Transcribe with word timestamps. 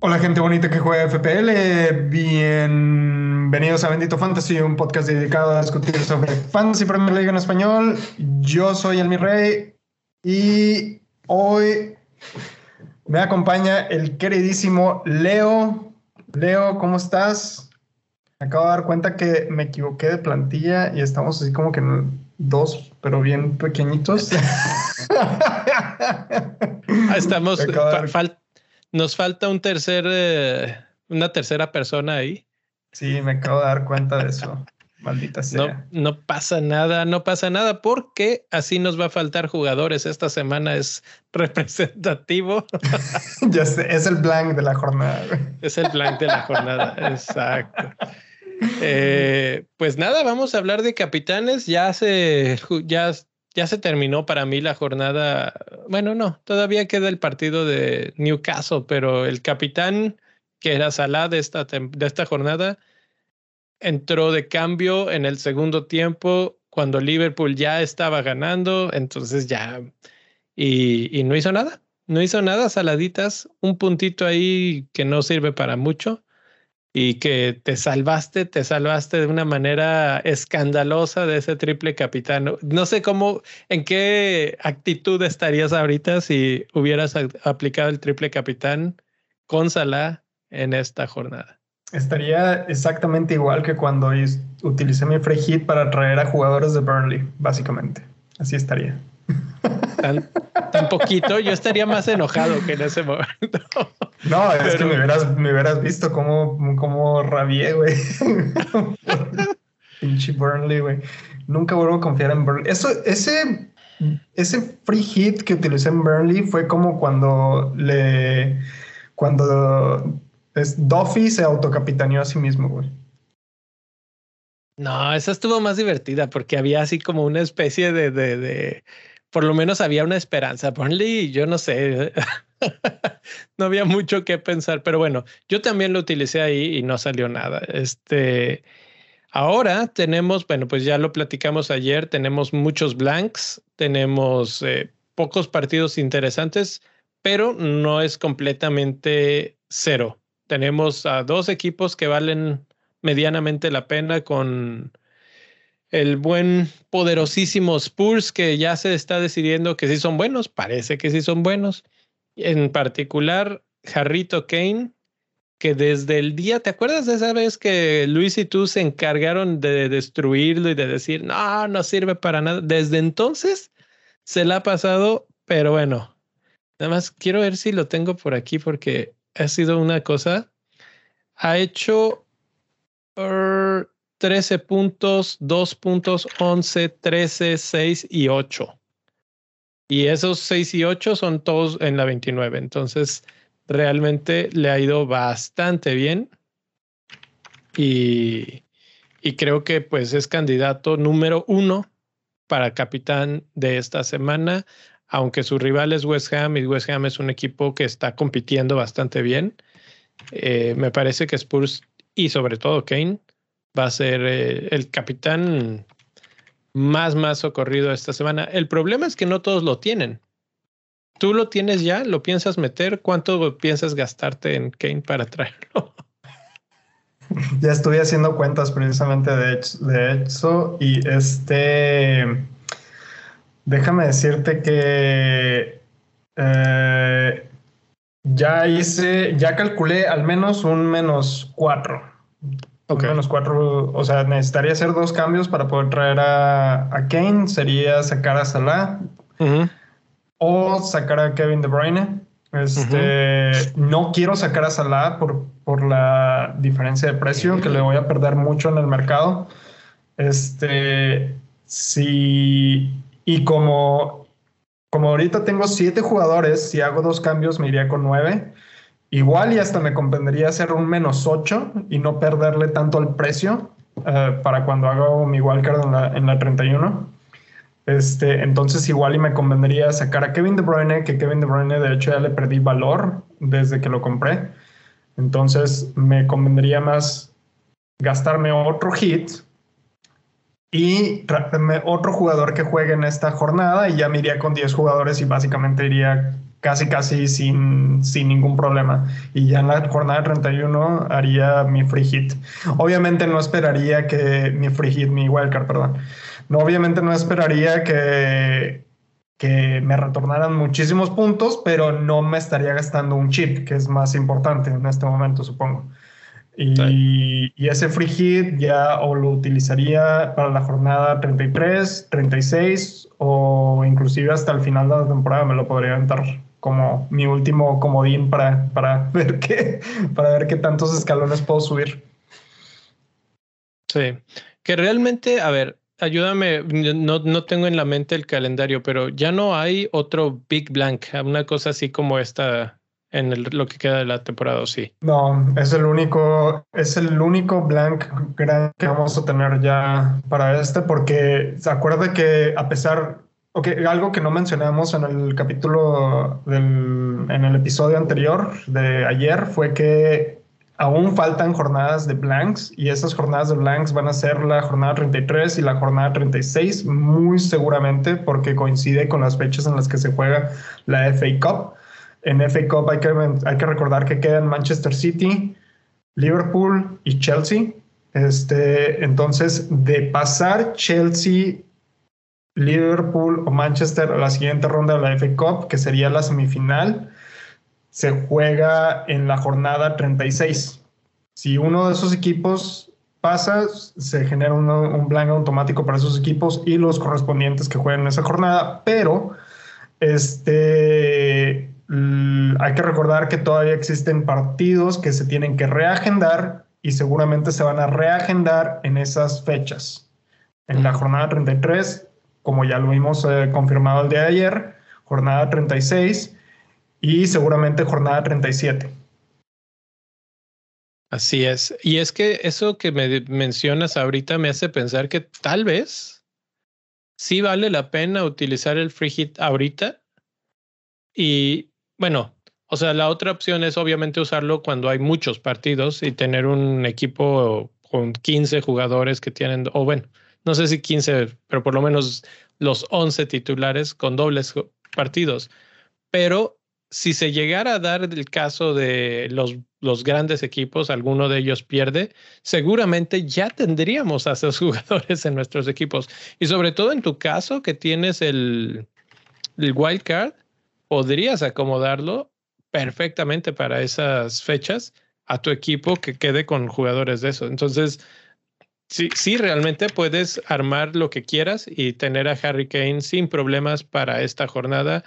Hola 0.00 0.18
gente 0.20 0.40
bonita 0.40 0.70
que 0.70 0.78
juega 0.78 1.08
FPL, 1.08 2.08
bienvenidos 2.08 3.82
a 3.82 3.88
Bendito 3.88 4.16
Fantasy, 4.16 4.60
un 4.60 4.76
podcast 4.76 5.08
dedicado 5.08 5.56
a 5.56 5.62
discutir 5.62 5.98
sobre 5.98 6.32
Fantasy 6.32 6.84
Premier 6.84 7.12
League 7.12 7.28
en 7.28 7.36
español. 7.36 7.98
Yo 8.40 8.74
soy 8.74 9.00
el 9.00 9.08
mi 9.08 9.16
rey 9.16 9.74
y 10.22 11.02
hoy 11.26 11.96
me 13.08 13.18
acompaña 13.18 13.80
el 13.86 14.16
queridísimo 14.16 15.02
Leo. 15.06 15.92
Leo, 16.32 16.78
¿cómo 16.78 16.96
estás? 16.98 17.65
Me 18.38 18.48
acabo 18.48 18.64
de 18.64 18.70
dar 18.70 18.84
cuenta 18.84 19.16
que 19.16 19.48
me 19.50 19.62
equivoqué 19.64 20.08
de 20.08 20.18
plantilla 20.18 20.94
y 20.94 21.00
estamos 21.00 21.40
así 21.40 21.52
como 21.52 21.72
que 21.72 21.80
en 21.80 22.20
dos, 22.36 22.92
pero 23.00 23.20
bien 23.20 23.56
pequeñitos. 23.56 24.30
Ah, 27.08 27.16
estamos, 27.16 27.60
nos 28.92 29.16
falta 29.16 29.48
un 29.48 29.60
tercer, 29.60 30.04
eh, 30.06 30.76
una 31.08 31.32
tercera 31.32 31.72
persona 31.72 32.16
ahí. 32.16 32.46
Sí, 32.92 33.20
me 33.22 33.32
acabo 33.32 33.60
de 33.60 33.66
dar 33.66 33.84
cuenta 33.84 34.18
de 34.18 34.30
eso. 34.30 34.64
Maldita 35.00 35.42
sea. 35.42 35.86
No, 35.90 36.02
no 36.02 36.20
pasa 36.20 36.60
nada, 36.60 37.04
no 37.04 37.22
pasa 37.22 37.50
nada, 37.50 37.82
porque 37.82 38.46
así 38.50 38.78
nos 38.78 38.98
va 38.98 39.06
a 39.06 39.10
faltar 39.10 39.46
jugadores. 39.46 40.06
Esta 40.06 40.28
semana 40.28 40.74
es 40.74 41.04
representativo. 41.32 42.64
ya 43.50 43.66
sé, 43.66 43.94
es 43.94 44.06
el 44.06 44.16
blank 44.16 44.54
de 44.54 44.62
la 44.62 44.74
jornada. 44.74 45.22
Es 45.60 45.78
el 45.78 45.88
blank 45.90 46.18
de 46.20 46.26
la 46.26 46.42
jornada, 46.42 46.96
exacto. 47.08 47.92
Eh, 48.80 49.66
pues 49.76 49.98
nada, 49.98 50.22
vamos 50.22 50.54
a 50.54 50.58
hablar 50.58 50.82
de 50.82 50.94
capitanes. 50.94 51.66
Ya 51.66 51.92
se, 51.92 52.58
ya, 52.84 53.12
ya 53.54 53.66
se 53.66 53.78
terminó 53.78 54.26
para 54.26 54.46
mí 54.46 54.60
la 54.60 54.74
jornada. 54.74 55.54
Bueno, 55.88 56.14
no, 56.14 56.40
todavía 56.44 56.86
queda 56.86 57.08
el 57.08 57.18
partido 57.18 57.64
de 57.64 58.14
Newcastle, 58.16 58.84
pero 58.86 59.26
el 59.26 59.42
capitán 59.42 60.16
que 60.60 60.74
era 60.74 60.90
Salah 60.90 61.28
de 61.28 61.38
esta, 61.38 61.64
de 61.64 62.06
esta 62.06 62.26
jornada 62.26 62.78
entró 63.80 64.32
de 64.32 64.48
cambio 64.48 65.10
en 65.10 65.26
el 65.26 65.38
segundo 65.38 65.86
tiempo 65.86 66.58
cuando 66.70 67.00
Liverpool 67.00 67.56
ya 67.56 67.82
estaba 67.82 68.22
ganando, 68.22 68.90
entonces 68.92 69.46
ya, 69.46 69.80
y, 70.54 71.18
y, 71.18 71.24
no 71.24 71.36
hizo 71.36 71.52
nada, 71.52 71.82
no 72.06 72.22
hizo 72.22 72.42
nada, 72.42 72.68
saladitas, 72.68 73.48
un 73.60 73.78
puntito 73.78 74.26
ahí 74.26 74.86
que 74.92 75.04
no 75.04 75.22
sirve 75.22 75.52
para 75.52 75.76
mucho 75.76 76.22
y 76.98 77.16
que 77.16 77.60
te 77.62 77.76
salvaste, 77.76 78.46
te 78.46 78.64
salvaste 78.64 79.20
de 79.20 79.26
una 79.26 79.44
manera 79.44 80.18
escandalosa 80.20 81.26
de 81.26 81.36
ese 81.36 81.54
triple 81.54 81.94
capitán. 81.94 82.56
No 82.62 82.86
sé 82.86 83.02
cómo, 83.02 83.42
en 83.68 83.84
qué 83.84 84.56
actitud 84.62 85.20
estarías 85.20 85.74
ahorita 85.74 86.22
si 86.22 86.64
hubieras 86.72 87.14
aplicado 87.44 87.90
el 87.90 88.00
triple 88.00 88.30
capitán 88.30 88.96
con 89.46 89.68
Salah 89.68 90.24
en 90.48 90.72
esta 90.72 91.06
jornada. 91.06 91.60
Estaría 91.92 92.62
exactamente 92.62 93.34
igual 93.34 93.62
que 93.62 93.76
cuando 93.76 94.12
utilicé 94.62 95.04
mi 95.04 95.18
free 95.18 95.36
hit 95.36 95.66
para 95.66 95.90
traer 95.90 96.18
a 96.18 96.24
jugadores 96.24 96.72
de 96.72 96.80
Burnley, 96.80 97.28
básicamente. 97.38 98.00
Así 98.38 98.56
estaría. 98.56 98.98
Tan, 100.72 100.88
poquito, 100.88 101.38
yo 101.38 101.52
estaría 101.52 101.86
más 101.86 102.06
enojado 102.08 102.54
que 102.64 102.74
en 102.74 102.82
ese 102.82 103.02
momento. 103.02 103.60
No, 104.24 104.52
es 104.52 104.76
que 104.76 104.84
me 104.84 104.96
hubieras, 104.96 105.36
me 105.36 105.52
hubieras 105.52 105.82
visto 105.82 106.12
cómo, 106.12 106.58
cómo 106.76 107.22
rabié, 107.22 107.72
güey. 107.72 107.94
Pinche 110.00 110.32
Burnley, 110.32 110.80
güey. 110.80 110.98
Nunca 111.46 111.74
vuelvo 111.74 111.94
a 111.96 112.00
confiar 112.00 112.30
en 112.30 112.44
Burnley. 112.44 112.70
Eso, 112.70 112.88
ese, 113.04 113.70
ese 114.34 114.78
free 114.84 115.02
hit 115.02 115.42
que 115.42 115.54
utilicé 115.54 115.88
en 115.88 116.02
Burnley 116.02 116.42
fue 116.42 116.66
como 116.66 116.98
cuando 116.98 117.72
le. 117.76 118.60
Cuando 119.14 120.20
es, 120.54 120.88
Duffy 120.88 121.30
se 121.30 121.42
autocapitaneó 121.42 122.20
a 122.20 122.24
sí 122.24 122.38
mismo, 122.38 122.68
güey. 122.68 122.90
No, 124.78 125.14
esa 125.14 125.32
estuvo 125.32 125.58
más 125.60 125.78
divertida 125.78 126.28
porque 126.28 126.58
había 126.58 126.82
así 126.82 126.98
como 126.98 127.24
una 127.24 127.40
especie 127.40 127.92
de, 127.92 128.10
de, 128.10 128.36
de 128.36 128.84
por 129.36 129.44
lo 129.44 129.52
menos 129.52 129.82
había 129.82 130.02
una 130.02 130.16
esperanza. 130.16 130.70
Burnley, 130.70 131.30
yo 131.30 131.44
no 131.44 131.58
sé, 131.58 132.10
no 133.58 133.66
había 133.66 133.84
mucho 133.84 134.24
que 134.24 134.38
pensar, 134.38 134.82
pero 134.82 134.96
bueno, 134.96 135.26
yo 135.46 135.60
también 135.60 135.92
lo 135.92 135.98
utilicé 135.98 136.40
ahí 136.40 136.78
y 136.78 136.82
no 136.82 136.96
salió 136.96 137.28
nada. 137.28 137.58
Este, 137.68 138.64
ahora 139.32 139.88
tenemos, 139.88 140.46
bueno, 140.46 140.66
pues 140.66 140.84
ya 140.84 140.96
lo 140.96 141.12
platicamos 141.12 141.70
ayer, 141.70 142.06
tenemos 142.06 142.54
muchos 142.54 142.96
blanks, 142.96 143.60
tenemos 143.76 144.62
eh, 144.62 144.90
pocos 145.14 145.48
partidos 145.48 145.98
interesantes, 145.98 146.80
pero 147.20 147.52
no 147.52 148.00
es 148.00 148.16
completamente 148.16 149.58
cero 149.68 150.18
tenemos 150.46 151.04
a 151.04 151.24
dos 151.24 151.50
equipos 151.50 151.94
que 151.94 152.06
valen 152.06 152.66
medianamente 153.02 153.70
la 153.70 153.86
pena 153.86 154.22
con 154.22 154.96
el 155.90 156.16
buen 156.16 156.68
poderosísimo 156.90 157.76
Spurs 157.76 158.32
que 158.32 158.58
ya 158.58 158.76
se 158.76 158.94
está 158.94 159.20
decidiendo 159.20 159.76
que 159.76 159.88
sí 159.88 159.98
son 159.98 160.16
buenos, 160.16 160.48
parece 160.48 160.98
que 160.98 161.10
sí 161.10 161.22
son 161.22 161.42
buenos. 161.42 161.84
En 162.36 162.70
particular, 162.70 163.62
Jarrito 163.84 164.46
Kane, 164.46 164.92
que 165.58 165.74
desde 165.74 166.18
el 166.18 166.36
día, 166.36 166.60
¿te 166.60 166.70
acuerdas 166.70 167.06
de 167.06 167.14
esa 167.14 167.32
vez 167.32 167.56
que 167.56 168.06
Luis 168.08 168.36
y 168.36 168.44
tú 168.44 168.66
se 168.66 168.80
encargaron 168.80 169.60
de 169.60 169.88
destruirlo 169.88 170.68
y 170.70 170.74
de 170.74 170.86
decir, 170.86 171.24
no, 171.24 171.66
no 171.68 171.82
sirve 171.82 172.14
para 172.14 172.42
nada? 172.42 172.60
Desde 172.60 172.98
entonces 172.98 173.70
se 174.24 174.44
la 174.44 174.56
ha 174.56 174.62
pasado, 174.62 175.26
pero 175.44 175.72
bueno, 175.72 176.14
nada 176.78 176.90
más 176.90 177.10
quiero 177.10 177.40
ver 177.40 177.56
si 177.56 177.72
lo 177.72 177.88
tengo 177.88 178.16
por 178.16 178.34
aquí 178.34 178.58
porque 178.58 179.14
ha 179.34 179.48
sido 179.48 179.78
una 179.78 180.02
cosa. 180.02 180.50
Ha 181.36 181.58
hecho 181.58 182.26
13 184.18 184.58
puntos, 184.60 185.36
2 185.40 185.74
puntos, 185.74 186.26
11, 186.38 186.88
13, 186.88 187.58
6 187.58 188.06
y 188.10 188.28
8. 188.28 188.78
Y 189.88 190.06
esos 190.06 190.40
6 190.40 190.74
y 190.74 190.84
8 190.84 191.16
son 191.16 191.42
todos 191.42 191.78
en 191.80 191.96
la 191.96 192.04
29. 192.04 192.58
Entonces, 192.58 193.24
realmente 193.68 194.48
le 194.52 194.70
ha 194.70 194.78
ido 194.78 195.06
bastante 195.06 195.94
bien. 195.94 196.30
Y, 197.76 198.64
y 199.20 199.36
creo 199.36 199.64
que 199.64 199.80
pues 199.80 200.14
es 200.14 200.26
candidato 200.26 200.96
número 200.96 201.44
uno 201.46 201.86
para 202.46 202.74
capitán 202.74 203.44
de 203.54 203.76
esta 203.76 204.02
semana 204.02 204.64
aunque 205.08 205.42
su 205.42 205.58
rival 205.58 205.92
es 205.92 206.04
West 206.04 206.32
Ham 206.32 206.56
y 206.56 206.66
West 206.66 206.90
Ham 206.90 207.06
es 207.06 207.18
un 207.18 207.30
equipo 207.30 207.74
que 207.74 207.84
está 207.84 208.16
compitiendo 208.16 208.76
bastante 208.76 209.22
bien, 209.22 209.54
eh, 210.32 210.74
me 210.76 210.90
parece 210.90 211.26
que 211.26 211.36
Spurs 211.36 211.82
y 212.14 212.30
sobre 212.30 212.56
todo 212.56 212.84
Kane 212.84 213.18
va 213.76 213.84
a 213.84 213.90
ser 213.90 214.22
eh, 214.24 214.68
el 214.70 214.90
capitán 214.90 215.86
más, 216.74 217.14
más 217.14 217.38
socorrido 217.38 217.92
esta 217.92 218.12
semana. 218.12 218.44
El 218.44 218.68
problema 218.68 219.06
es 219.06 219.16
que 219.16 219.26
no 219.26 219.42
todos 219.42 219.62
lo 219.62 219.78
tienen. 219.78 220.20
¿Tú 221.18 221.32
lo 221.32 221.48
tienes 221.48 221.82
ya? 221.82 222.04
¿Lo 222.04 222.22
piensas 222.22 222.58
meter? 222.58 223.00
¿Cuánto 223.00 223.56
piensas 223.58 223.94
gastarte 223.94 224.54
en 224.54 224.70
Kane 224.70 225.02
para 225.02 225.26
traerlo? 225.26 225.94
Ya 227.60 227.72
estuve 227.72 228.00
haciendo 228.00 228.36
cuentas 228.36 228.70
precisamente 228.70 229.32
de, 229.36 229.56
de 229.80 230.22
eso 230.22 230.76
y 230.78 231.04
este 231.08 232.46
Déjame 233.66 234.06
decirte 234.06 234.62
que 234.62 235.80
eh, 236.36 237.48
ya 238.22 238.66
hice, 238.68 239.34
ya 239.36 239.56
calculé 239.56 240.06
al 240.06 240.22
menos 240.22 240.62
un 240.62 240.86
menos 240.86 241.52
cuatro. 242.86 243.08
menos 243.10 243.28
cuatro, 243.28 243.92
o 243.92 244.04
sea, 244.04 244.24
necesitaría 244.24 244.72
hacer 244.72 244.92
dos 244.92 245.12
cambios 245.12 245.48
para 245.48 245.68
poder 245.68 245.90
traer 245.90 246.18
a, 246.20 247.06
Kane. 247.08 247.48
Sería 247.48 248.02
sacar 248.02 248.36
a 248.36 248.44
Salah 248.44 249.00
o 250.38 250.80
sacar 250.80 251.20
a 251.20 251.34
Kevin 251.34 251.62
De 251.62 251.68
Bruyne. 251.68 252.20
Este, 252.52 253.50
No 253.76 254.12
quiero 254.12 254.36
sacar 254.36 254.64
a 254.64 254.70
Salah 254.70 255.18
por, 255.18 255.44
por 255.64 255.82
la 255.82 256.54
diferencia 256.58 257.12
de 257.12 257.18
precio, 257.18 257.60
que 257.60 257.68
le 257.68 257.80
voy 257.80 257.96
a 257.96 258.06
perder 258.06 258.36
mucho 258.36 258.68
en 258.68 258.78
el 258.78 258.86
mercado. 258.86 259.48
Este, 260.16 261.36
si 261.66 263.02
y 263.24 263.44
como, 263.44 264.26
como 264.90 265.08
ahorita 265.10 265.44
tengo 265.44 265.66
siete 265.66 266.00
jugadores, 266.00 266.70
si 266.70 266.80
hago 266.80 267.02
dos 267.02 267.20
cambios 267.20 267.58
me 267.58 267.68
iría 267.68 267.88
con 267.88 268.02
nueve. 268.04 268.52
Igual 269.10 269.52
y 269.52 269.58
hasta 269.58 269.80
me 269.80 269.94
convendría 269.94 270.48
hacer 270.48 270.72
un 270.72 270.86
menos 270.86 271.26
ocho 271.26 271.72
y 271.88 271.98
no 271.98 272.18
perderle 272.18 272.68
tanto 272.68 272.98
el 272.98 273.08
precio 273.08 273.70
eh, 274.04 274.40
para 274.42 274.64
cuando 274.64 274.88
hago 274.88 275.26
mi 275.26 275.40
wildcard 275.40 275.84
en 275.84 275.92
la, 275.92 276.06
en 276.08 276.26
la 276.26 276.38
31. 276.38 277.08
Este, 277.86 278.42
entonces 278.42 278.88
igual 278.88 279.14
y 279.14 279.18
me 279.18 279.32
convendría 279.32 279.92
sacar 279.92 280.24
a 280.24 280.32
Kevin 280.32 280.56
De 280.56 280.62
Bruyne, 280.62 281.04
que 281.04 281.18
Kevin 281.18 281.38
De 281.38 281.46
Bruyne 281.46 281.78
de 281.78 281.94
hecho 281.94 282.10
ya 282.10 282.18
le 282.18 282.30
perdí 282.30 282.58
valor 282.58 283.22
desde 283.38 283.80
que 283.80 283.88
lo 283.88 284.02
compré. 284.02 284.48
Entonces 285.16 285.92
me 285.96 286.26
convendría 286.26 286.80
más 286.80 287.32
gastarme 288.02 288.50
otro 288.52 288.90
hit 288.90 289.30
y 290.72 291.24
otro 291.84 292.12
jugador 292.12 292.54
que 292.54 292.64
juegue 292.64 292.92
en 292.92 293.04
esta 293.04 293.30
jornada 293.30 293.88
y 293.88 293.96
ya 293.96 294.08
me 294.08 294.18
iría 294.18 294.38
con 294.38 294.52
10 294.52 294.74
jugadores 294.74 295.20
y 295.20 295.24
básicamente 295.24 295.86
iría 295.86 296.38
casi 296.60 296.88
casi 296.88 297.28
sin, 297.28 298.04
sin 298.04 298.28
ningún 298.28 298.56
problema. 298.56 299.06
Y 299.34 299.48
ya 299.48 299.60
en 299.60 299.68
la 299.68 299.88
jornada 299.88 300.22
31 300.22 301.06
haría 301.10 301.64
mi 301.64 301.84
free 301.84 302.04
hit. 302.04 302.32
Obviamente 302.78 303.26
no 303.26 303.38
esperaría 303.38 304.06
que 304.06 304.50
mi 304.50 304.68
free 304.68 304.92
hit, 304.92 305.08
mi 305.08 305.28
wildcard, 305.28 305.66
perdón. 305.66 305.98
No, 306.48 306.58
obviamente 306.58 307.02
no 307.02 307.12
esperaría 307.12 307.84
que, 307.84 308.84
que 309.36 309.80
me 309.80 309.96
retornaran 309.96 310.54
muchísimos 310.56 311.10
puntos, 311.10 311.60
pero 311.64 311.92
no 311.92 312.22
me 312.22 312.38
estaría 312.38 312.74
gastando 312.74 313.16
un 313.16 313.30
chip, 313.30 313.66
que 313.66 313.74
es 313.74 313.88
más 313.88 314.14
importante 314.14 314.70
en 314.70 314.86
este 314.86 315.06
momento, 315.06 315.44
supongo. 315.44 315.88
Y, 316.58 317.52
y, 317.54 317.68
ese 317.68 317.90
free 317.90 318.06
hit 318.06 318.56
ya 318.56 319.00
o 319.00 319.14
lo 319.14 319.30
utilizaría 319.30 320.34
para 320.34 320.48
la 320.48 320.62
jornada 320.62 321.20
33, 321.20 322.08
36 322.10 323.08
o 323.18 323.84
inclusive 323.86 324.32
hasta 324.32 324.52
el 324.52 324.62
final 324.62 324.88
de 324.88 324.96
la 324.96 325.06
temporada 325.06 325.44
me 325.44 325.54
lo 325.54 325.68
podría 325.68 325.94
aventar 325.94 326.24
como 326.66 327.06
mi 327.10 327.26
último 327.26 327.78
comodín 327.78 328.28
para, 328.28 328.68
para, 328.74 329.08
ver 329.14 329.38
qué, 329.38 329.78
para 330.16 330.30
ver 330.30 330.48
qué 330.48 330.56
tantos 330.56 330.92
escalones 330.98 331.40
puedo 331.40 331.60
subir. 331.60 332.02
Sí, 333.88 334.18
que 334.64 334.74
realmente, 334.74 335.40
a 335.40 335.52
ver, 335.52 335.78
ayúdame, 336.00 336.64
no, 336.64 337.20
no 337.20 337.44
tengo 337.44 337.68
en 337.68 337.76
la 337.76 337.84
mente 337.84 338.16
el 338.16 338.26
calendario, 338.26 338.82
pero 338.82 339.10
ya 339.10 339.30
no 339.30 339.54
hay 339.54 339.88
otro 339.92 340.40
Big 340.48 340.72
Blank, 340.72 341.04
una 341.24 341.46
cosa 341.46 341.70
así 341.70 341.90
como 341.90 342.18
esta 342.18 342.80
en 343.12 343.32
lo 343.56 343.66
que 343.66 343.78
queda 343.78 343.98
de 343.98 344.04
la 344.04 344.24
temporada, 344.24 344.66
sí. 344.66 344.92
No, 345.02 345.54
es 345.56 345.72
el 345.72 345.84
único, 345.84 346.66
es 346.72 346.96
el 346.96 347.20
único 347.20 347.62
blank 347.62 348.06
grande 348.34 348.72
que 348.76 348.88
vamos 348.88 349.16
a 349.16 349.24
tener 349.24 349.60
ya 349.60 350.20
para 350.28 350.60
este, 350.60 350.82
porque 350.82 351.54
se 351.58 351.70
acuerda 351.70 352.12
que 352.12 352.54
a 352.56 352.68
pesar, 352.68 353.18
Ok, 353.58 353.68
algo 353.88 354.12
que 354.12 354.20
no 354.20 354.30
mencionamos 354.30 354.92
en 354.92 355.04
el 355.04 355.34
capítulo 355.34 356.42
del, 356.44 357.24
en 357.30 357.42
el 357.42 357.56
episodio 357.56 357.96
anterior 357.96 358.50
de 358.66 359.06
ayer 359.06 359.46
fue 359.46 359.72
que 359.72 360.42
aún 360.76 361.16
faltan 361.16 361.54
jornadas 361.54 362.06
de 362.06 362.12
blanks 362.12 362.74
y 362.76 362.90
esas 362.90 363.14
jornadas 363.14 363.48
de 363.48 363.54
blanks 363.54 363.94
van 363.94 364.08
a 364.08 364.12
ser 364.12 364.44
la 364.44 364.60
jornada 364.60 364.96
33 364.96 365.56
y 365.56 365.62
la 365.62 365.76
jornada 365.76 366.12
36 366.12 366.84
muy 366.84 367.38
seguramente 367.38 368.16
porque 368.16 368.54
coincide 368.54 369.08
con 369.08 369.22
las 369.22 369.38
fechas 369.38 369.66
en 369.66 369.74
las 369.74 369.88
que 369.88 369.96
se 369.96 370.12
juega 370.12 370.50
la 370.84 371.10
FA 371.14 371.26
Cup. 371.40 371.72
En 372.24 372.42
FA 372.50 372.68
Cup 372.68 372.90
hay 372.90 373.00
que, 373.00 373.08
hay 373.46 373.56
que 373.56 373.64
recordar 373.64 374.04
que 374.04 374.20
quedan 374.20 374.48
Manchester 374.48 374.94
City, 374.94 375.56
Liverpool 376.14 377.00
y 377.04 377.18
Chelsea. 377.20 377.72
Este, 378.12 379.02
entonces, 379.02 379.66
de 379.70 380.02
pasar 380.02 380.74
Chelsea 380.74 381.56
Liverpool 382.56 383.44
o 383.46 383.50
Manchester 383.50 384.10
a 384.10 384.16
la 384.16 384.30
siguiente 384.30 384.66
ronda 384.66 384.94
de 384.94 385.00
la 385.00 385.16
FA 385.16 385.36
Cup, 385.36 385.68
que 385.68 385.78
sería 385.78 386.10
la 386.10 386.22
semifinal, 386.22 387.12
se 387.90 388.10
juega 388.10 389.04
en 389.06 389.28
la 389.28 389.36
jornada 389.36 389.96
36. 389.96 390.82
Si 391.34 391.58
uno 391.58 391.86
de 391.86 391.94
esos 391.94 392.12
equipos 392.12 392.90
pasa, 393.20 393.68
se 393.68 394.24
genera 394.26 394.54
un, 394.54 394.68
un 394.70 395.08
blank 395.08 395.28
automático 395.30 395.84
para 395.84 395.98
esos 395.98 396.18
equipos 396.18 396.62
y 396.66 396.78
los 396.78 396.98
correspondientes 396.98 397.68
que 397.68 397.78
juegan 397.78 398.00
en 398.02 398.06
esa 398.08 398.22
jornada, 398.22 398.82
pero 398.84 399.32
este, 400.00 401.70
hay 401.88 402.74
que 402.74 402.82
recordar 402.82 403.28
que 403.28 403.36
todavía 403.36 403.74
existen 403.74 404.24
partidos 404.24 404.98
que 404.98 405.12
se 405.12 405.26
tienen 405.26 405.56
que 405.56 405.66
reagendar 405.66 406.64
y 406.82 406.92
seguramente 406.92 407.52
se 407.52 407.64
van 407.64 407.80
a 407.80 407.86
reagendar 407.86 408.80
en 408.82 408.96
esas 408.96 409.44
fechas. 409.44 410.10
En 410.68 410.82
la 410.82 410.92
jornada 410.92 411.28
33 411.28 412.08
como 412.46 412.64
ya 412.64 412.78
lo 412.78 412.90
vimos 412.90 413.26
eh, 413.28 413.50
confirmado 413.52 414.04
el 414.04 414.08
día 414.08 414.20
de 414.20 414.26
ayer, 414.28 414.76
jornada 415.02 415.50
36 415.50 416.36
y 417.00 417.26
seguramente 417.26 417.82
jornada 417.82 418.22
37. 418.22 418.88
Así 421.10 421.44
es. 421.44 421.76
Y 421.82 421.96
es 421.96 422.12
que 422.12 422.38
eso 422.44 422.78
que 422.78 422.92
me 422.92 423.22
mencionas 423.22 423.96
ahorita 423.96 424.38
me 424.38 424.48
hace 424.48 424.68
pensar 424.68 425.08
que 425.08 425.22
tal 425.22 425.64
vez 425.64 426.24
sí 427.18 427.40
vale 427.40 427.68
la 427.68 427.90
pena 427.90 428.22
utilizar 428.22 428.78
el 428.78 428.92
free 428.92 429.10
hit 429.10 429.40
ahorita. 429.40 430.00
Y 431.16 431.72
bueno, 431.98 432.32
o 432.68 432.76
sea, 432.76 432.94
la 432.94 433.08
otra 433.08 433.32
opción 433.32 433.64
es 433.64 433.76
obviamente 433.76 434.20
usarlo 434.20 434.62
cuando 434.62 434.88
hay 434.88 435.00
muchos 435.00 435.40
partidos 435.40 436.00
y 436.00 436.12
tener 436.12 436.46
un 436.46 436.86
equipo 436.86 437.72
con 437.90 438.12
15 438.12 438.60
jugadores 438.60 439.20
que 439.20 439.32
tienen, 439.32 439.68
o 439.72 439.84
bueno, 439.84 440.04
no 440.46 440.54
sé 440.54 440.68
si 440.68 440.80
15, 440.80 441.36
pero 441.48 441.62
por 441.62 441.74
lo 441.74 441.82
menos 441.82 442.24
los 442.58 442.86
11 442.90 443.26
titulares 443.26 443.94
con 443.94 444.16
dobles 444.16 444.54
partidos. 444.94 445.50
Pero 446.10 446.58
si 446.90 447.12
se 447.12 447.32
llegara 447.32 447.74
a 447.74 447.78
dar 447.80 448.04
el 448.04 448.24
caso 448.26 448.72
de 448.72 449.28
los, 449.30 449.56
los 449.80 450.04
grandes 450.04 450.44
equipos, 450.44 450.88
alguno 450.88 451.28
de 451.28 451.38
ellos 451.38 451.64
pierde, 451.64 452.14
seguramente 452.42 453.26
ya 453.26 453.50
tendríamos 453.50 454.26
a 454.26 454.32
esos 454.32 454.58
jugadores 454.60 455.26
en 455.26 455.34
nuestros 455.34 455.66
equipos. 455.68 456.08
Y 456.38 456.46
sobre 456.46 456.72
todo 456.72 456.92
en 456.92 457.02
tu 457.02 457.18
caso, 457.18 457.60
que 457.60 457.74
tienes 457.74 458.22
el, 458.22 458.86
el 459.58 459.72
wild 459.74 460.02
card, 460.04 460.32
podrías 460.88 461.42
acomodarlo 461.42 462.30
perfectamente 462.70 463.52
para 463.52 463.82
esas 463.82 464.42
fechas 464.42 464.94
a 465.26 465.42
tu 465.42 465.50
equipo 465.50 465.96
que 465.96 466.14
quede 466.14 466.46
con 466.46 466.68
jugadores 466.68 467.20
de 467.20 467.30
eso. 467.30 467.46
Entonces, 467.46 467.98
Sí, 468.88 469.08
sí, 469.14 469.36
realmente 469.36 469.88
puedes 469.88 470.40
armar 470.46 470.94
lo 470.94 471.10
que 471.10 471.24
quieras 471.24 471.66
y 471.68 471.92
tener 471.92 472.28
a 472.28 472.38
Harry 472.40 472.68
Kane 472.68 473.00
sin 473.00 473.28
problemas 473.28 473.82
para 473.82 474.22
esta 474.22 474.46
jornada 474.46 475.02